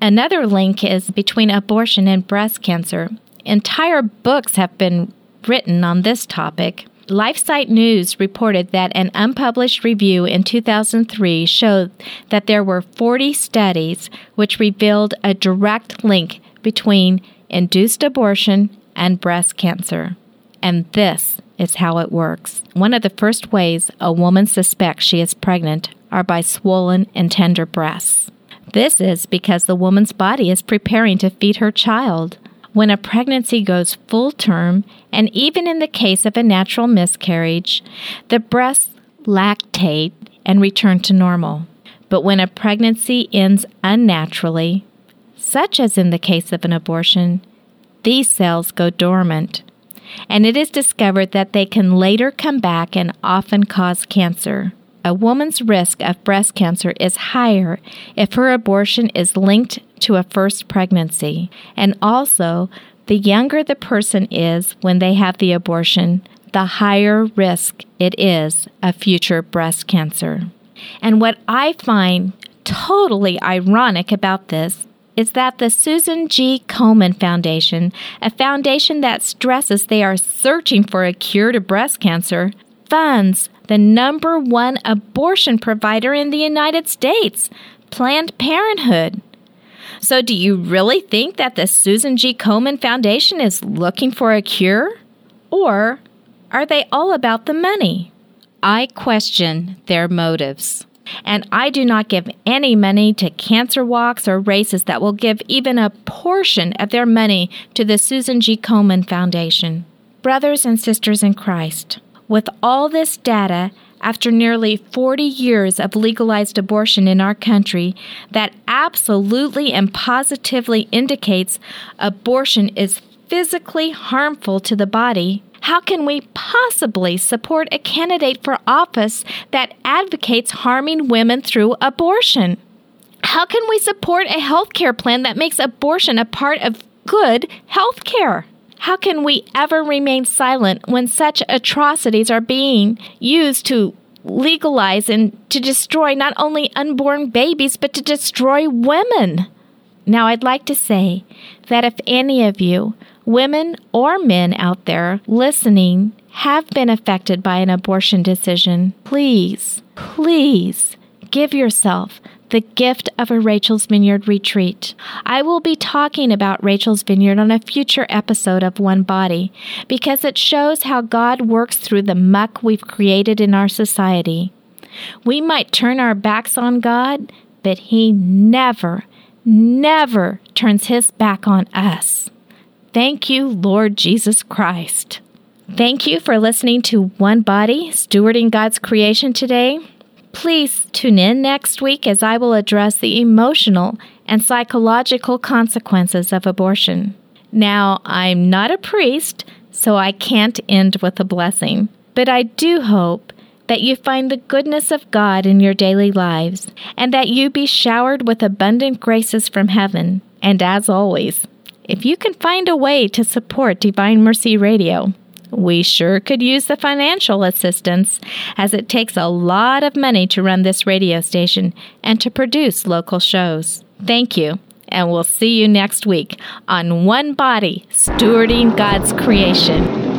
Another 0.00 0.46
link 0.46 0.82
is 0.82 1.10
between 1.10 1.48
abortion 1.48 2.08
and 2.08 2.26
breast 2.26 2.60
cancer. 2.62 3.08
Entire 3.44 4.02
books 4.02 4.56
have 4.56 4.76
been 4.76 5.12
written 5.46 5.84
on 5.84 6.02
this 6.02 6.26
topic. 6.26 6.86
LifeSite 7.12 7.68
News 7.68 8.18
reported 8.18 8.70
that 8.70 8.90
an 8.94 9.10
unpublished 9.14 9.84
review 9.84 10.24
in 10.24 10.42
2003 10.42 11.46
showed 11.46 11.90
that 12.30 12.46
there 12.46 12.64
were 12.64 12.82
40 12.82 13.32
studies 13.34 14.10
which 14.34 14.58
revealed 14.58 15.14
a 15.22 15.34
direct 15.34 16.02
link 16.02 16.40
between 16.62 17.20
induced 17.48 18.02
abortion 18.02 18.70
and 18.96 19.20
breast 19.20 19.56
cancer. 19.56 20.16
And 20.62 20.90
this 20.92 21.38
is 21.58 21.76
how 21.76 21.98
it 21.98 22.10
works. 22.10 22.62
One 22.72 22.94
of 22.94 23.02
the 23.02 23.10
first 23.10 23.52
ways 23.52 23.90
a 24.00 24.12
woman 24.12 24.46
suspects 24.46 25.04
she 25.04 25.20
is 25.20 25.34
pregnant 25.34 25.90
are 26.10 26.24
by 26.24 26.40
swollen 26.40 27.06
and 27.14 27.30
tender 27.30 27.66
breasts. 27.66 28.30
This 28.72 29.00
is 29.00 29.26
because 29.26 29.66
the 29.66 29.76
woman's 29.76 30.12
body 30.12 30.50
is 30.50 30.62
preparing 30.62 31.18
to 31.18 31.30
feed 31.30 31.56
her 31.56 31.70
child. 31.70 32.38
When 32.72 32.90
a 32.90 32.96
pregnancy 32.96 33.62
goes 33.62 33.98
full 34.08 34.32
term, 34.32 34.84
and 35.12 35.28
even 35.34 35.66
in 35.66 35.78
the 35.78 35.86
case 35.86 36.24
of 36.24 36.36
a 36.36 36.42
natural 36.42 36.86
miscarriage, 36.86 37.84
the 38.28 38.40
breasts 38.40 38.90
lactate 39.24 40.12
and 40.46 40.60
return 40.60 41.00
to 41.00 41.12
normal. 41.12 41.66
But 42.08 42.22
when 42.22 42.40
a 42.40 42.46
pregnancy 42.46 43.28
ends 43.32 43.66
unnaturally, 43.84 44.84
such 45.36 45.78
as 45.78 45.98
in 45.98 46.10
the 46.10 46.18
case 46.18 46.52
of 46.52 46.64
an 46.64 46.72
abortion, 46.72 47.42
these 48.04 48.28
cells 48.28 48.70
go 48.70 48.90
dormant. 48.90 49.62
And 50.28 50.46
it 50.46 50.56
is 50.56 50.70
discovered 50.70 51.32
that 51.32 51.52
they 51.52 51.66
can 51.66 51.96
later 51.96 52.30
come 52.30 52.58
back 52.58 52.96
and 52.96 53.16
often 53.22 53.64
cause 53.64 54.06
cancer 54.06 54.72
a 55.04 55.14
woman's 55.14 55.60
risk 55.62 56.02
of 56.02 56.22
breast 56.24 56.54
cancer 56.54 56.92
is 57.00 57.16
higher 57.16 57.80
if 58.16 58.34
her 58.34 58.52
abortion 58.52 59.08
is 59.10 59.36
linked 59.36 59.78
to 60.02 60.16
a 60.16 60.22
first 60.22 60.68
pregnancy. 60.68 61.50
And 61.76 61.96
also, 62.02 62.68
the 63.06 63.16
younger 63.16 63.64
the 63.64 63.74
person 63.74 64.26
is 64.30 64.76
when 64.80 64.98
they 64.98 65.14
have 65.14 65.38
the 65.38 65.52
abortion, 65.52 66.26
the 66.52 66.66
higher 66.66 67.24
risk 67.24 67.84
it 67.98 68.14
is 68.18 68.68
of 68.82 68.96
future 68.96 69.42
breast 69.42 69.86
cancer. 69.86 70.42
And 71.00 71.20
what 71.20 71.38
I 71.48 71.72
find 71.74 72.32
totally 72.64 73.40
ironic 73.42 74.12
about 74.12 74.48
this 74.48 74.86
is 75.16 75.32
that 75.32 75.58
the 75.58 75.70
Susan 75.70 76.28
G. 76.28 76.62
Komen 76.68 77.18
Foundation, 77.18 77.92
a 78.20 78.30
foundation 78.30 79.02
that 79.02 79.22
stresses 79.22 79.86
they 79.86 80.02
are 80.02 80.16
searching 80.16 80.84
for 80.84 81.04
a 81.04 81.12
cure 81.12 81.52
to 81.52 81.60
breast 81.60 82.00
cancer, 82.00 82.50
funds 82.88 83.50
the 83.68 83.78
number 83.78 84.38
one 84.38 84.78
abortion 84.84 85.58
provider 85.58 86.14
in 86.14 86.30
the 86.30 86.38
United 86.38 86.88
States, 86.88 87.50
Planned 87.90 88.36
Parenthood. 88.38 89.20
So, 90.00 90.22
do 90.22 90.34
you 90.34 90.56
really 90.56 91.00
think 91.00 91.36
that 91.36 91.54
the 91.54 91.66
Susan 91.66 92.16
G. 92.16 92.34
Komen 92.34 92.80
Foundation 92.80 93.40
is 93.40 93.64
looking 93.64 94.10
for 94.10 94.32
a 94.32 94.42
cure? 94.42 94.92
Or 95.50 96.00
are 96.50 96.66
they 96.66 96.86
all 96.92 97.12
about 97.12 97.46
the 97.46 97.54
money? 97.54 98.12
I 98.62 98.88
question 98.94 99.76
their 99.86 100.08
motives. 100.08 100.86
And 101.24 101.48
I 101.50 101.70
do 101.70 101.84
not 101.84 102.08
give 102.08 102.28
any 102.46 102.76
money 102.76 103.12
to 103.14 103.30
cancer 103.30 103.84
walks 103.84 104.28
or 104.28 104.38
races 104.38 104.84
that 104.84 105.00
will 105.00 105.12
give 105.12 105.42
even 105.48 105.78
a 105.78 105.90
portion 105.90 106.72
of 106.74 106.90
their 106.90 107.06
money 107.06 107.50
to 107.74 107.84
the 107.84 107.98
Susan 107.98 108.40
G. 108.40 108.56
Komen 108.56 109.08
Foundation. 109.08 109.84
Brothers 110.22 110.64
and 110.64 110.78
sisters 110.78 111.22
in 111.22 111.34
Christ, 111.34 111.98
with 112.28 112.48
all 112.62 112.88
this 112.88 113.16
data, 113.16 113.72
after 114.02 114.30
nearly 114.30 114.76
40 114.76 115.22
years 115.22 115.80
of 115.80 115.96
legalized 115.96 116.58
abortion 116.58 117.06
in 117.08 117.20
our 117.20 117.34
country, 117.34 117.94
that 118.30 118.52
absolutely 118.66 119.72
and 119.72 119.94
positively 119.94 120.88
indicates 120.92 121.58
abortion 121.98 122.68
is 122.70 123.00
physically 123.28 123.92
harmful 123.92 124.60
to 124.60 124.76
the 124.76 124.86
body, 124.86 125.42
how 125.62 125.80
can 125.80 126.04
we 126.04 126.22
possibly 126.34 127.16
support 127.16 127.68
a 127.70 127.78
candidate 127.78 128.42
for 128.42 128.58
office 128.66 129.24
that 129.52 129.74
advocates 129.84 130.50
harming 130.50 131.08
women 131.08 131.40
through 131.40 131.76
abortion? 131.80 132.58
How 133.22 133.46
can 133.46 133.62
we 133.68 133.78
support 133.78 134.26
a 134.26 134.40
health 134.40 134.72
care 134.72 134.92
plan 134.92 135.22
that 135.22 135.36
makes 135.36 135.60
abortion 135.60 136.18
a 136.18 136.24
part 136.24 136.60
of 136.60 136.82
good 137.06 137.48
health 137.66 138.02
care? 138.04 138.44
How 138.82 138.96
can 138.96 139.22
we 139.22 139.44
ever 139.54 139.84
remain 139.84 140.24
silent 140.24 140.88
when 140.88 141.06
such 141.06 141.40
atrocities 141.48 142.32
are 142.32 142.40
being 142.40 142.98
used 143.20 143.64
to 143.66 143.96
legalize 144.24 145.08
and 145.08 145.38
to 145.50 145.60
destroy 145.60 146.14
not 146.14 146.32
only 146.36 146.74
unborn 146.74 147.30
babies, 147.30 147.76
but 147.76 147.92
to 147.92 148.02
destroy 148.02 148.68
women? 148.68 149.46
Now, 150.04 150.26
I'd 150.26 150.42
like 150.42 150.64
to 150.64 150.74
say 150.74 151.22
that 151.68 151.84
if 151.84 151.94
any 152.08 152.44
of 152.44 152.60
you 152.60 152.94
women 153.24 153.76
or 153.92 154.18
men 154.18 154.52
out 154.54 154.84
there 154.86 155.20
listening 155.28 156.10
have 156.30 156.68
been 156.70 156.90
affected 156.90 157.40
by 157.40 157.58
an 157.58 157.70
abortion 157.70 158.20
decision, 158.20 158.94
please, 159.04 159.80
please 159.94 160.96
give 161.30 161.54
yourself 161.54 162.20
the 162.52 162.60
gift 162.60 163.08
of 163.18 163.30
a 163.30 163.40
Rachel's 163.40 163.86
Vineyard 163.86 164.28
retreat. 164.28 164.94
I 165.24 165.40
will 165.40 165.60
be 165.60 165.74
talking 165.74 166.30
about 166.30 166.62
Rachel's 166.62 167.02
Vineyard 167.02 167.38
on 167.38 167.50
a 167.50 167.58
future 167.58 168.06
episode 168.10 168.62
of 168.62 168.78
One 168.78 169.02
Body 169.02 169.50
because 169.88 170.22
it 170.22 170.36
shows 170.36 170.82
how 170.82 171.00
God 171.00 171.40
works 171.40 171.78
through 171.78 172.02
the 172.02 172.14
muck 172.14 172.62
we've 172.62 172.86
created 172.86 173.40
in 173.40 173.54
our 173.54 173.68
society. 173.68 174.52
We 175.24 175.40
might 175.40 175.72
turn 175.72 175.98
our 175.98 176.14
backs 176.14 176.58
on 176.58 176.80
God, 176.80 177.32
but 177.62 177.78
He 177.78 178.12
never, 178.12 179.04
never 179.46 180.40
turns 180.54 180.86
His 180.86 181.10
back 181.10 181.48
on 181.48 181.66
us. 181.72 182.30
Thank 182.92 183.30
you, 183.30 183.48
Lord 183.48 183.96
Jesus 183.96 184.42
Christ. 184.42 185.20
Thank 185.74 186.06
you 186.06 186.20
for 186.20 186.38
listening 186.38 186.82
to 186.82 187.04
One 187.16 187.40
Body, 187.40 187.88
Stewarding 187.92 188.50
God's 188.50 188.78
Creation 188.78 189.32
today. 189.32 189.78
Please 190.32 190.86
tune 190.92 191.18
in 191.18 191.42
next 191.42 191.82
week 191.82 192.06
as 192.06 192.22
I 192.22 192.36
will 192.36 192.54
address 192.54 192.96
the 192.96 193.20
emotional 193.20 193.98
and 194.26 194.42
psychological 194.42 195.38
consequences 195.38 196.32
of 196.32 196.46
abortion. 196.46 197.14
Now, 197.52 198.00
I'm 198.04 198.48
not 198.48 198.70
a 198.70 198.78
priest, 198.78 199.44
so 199.70 199.96
I 199.96 200.12
can't 200.12 200.58
end 200.68 200.96
with 201.02 201.20
a 201.20 201.24
blessing, 201.24 201.88
but 202.14 202.28
I 202.28 202.44
do 202.44 202.80
hope 202.80 203.32
that 203.66 203.82
you 203.82 203.94
find 203.94 204.30
the 204.30 204.36
goodness 204.36 204.90
of 204.90 205.10
God 205.10 205.46
in 205.46 205.60
your 205.60 205.74
daily 205.74 206.10
lives 206.10 206.66
and 206.96 207.12
that 207.12 207.28
you 207.28 207.50
be 207.50 207.66
showered 207.66 208.26
with 208.26 208.42
abundant 208.42 209.00
graces 209.00 209.48
from 209.48 209.68
heaven. 209.68 210.22
And 210.42 210.62
as 210.62 210.88
always, 210.88 211.46
if 211.84 212.04
you 212.04 212.16
can 212.16 212.34
find 212.34 212.68
a 212.68 212.76
way 212.76 213.08
to 213.08 213.24
support 213.24 213.80
Divine 213.80 214.22
Mercy 214.22 214.56
Radio, 214.56 215.12
we 215.52 215.82
sure 215.82 216.18
could 216.18 216.42
use 216.42 216.66
the 216.66 216.76
financial 216.76 217.44
assistance, 217.44 218.20
as 218.56 218.74
it 218.74 218.88
takes 218.88 219.16
a 219.16 219.28
lot 219.28 219.84
of 219.84 219.94
money 219.94 220.26
to 220.28 220.42
run 220.42 220.62
this 220.62 220.86
radio 220.86 221.20
station 221.20 221.72
and 222.02 222.20
to 222.20 222.30
produce 222.30 222.86
local 222.86 223.20
shows. 223.20 223.84
Thank 224.04 224.36
you, 224.36 224.58
and 224.88 225.10
we'll 225.10 225.24
see 225.24 225.60
you 225.60 225.68
next 225.68 226.06
week 226.06 226.40
on 226.68 227.04
One 227.04 227.34
Body 227.34 227.86
Stewarding 227.90 228.76
God's 228.76 229.12
Creation. 229.12 230.11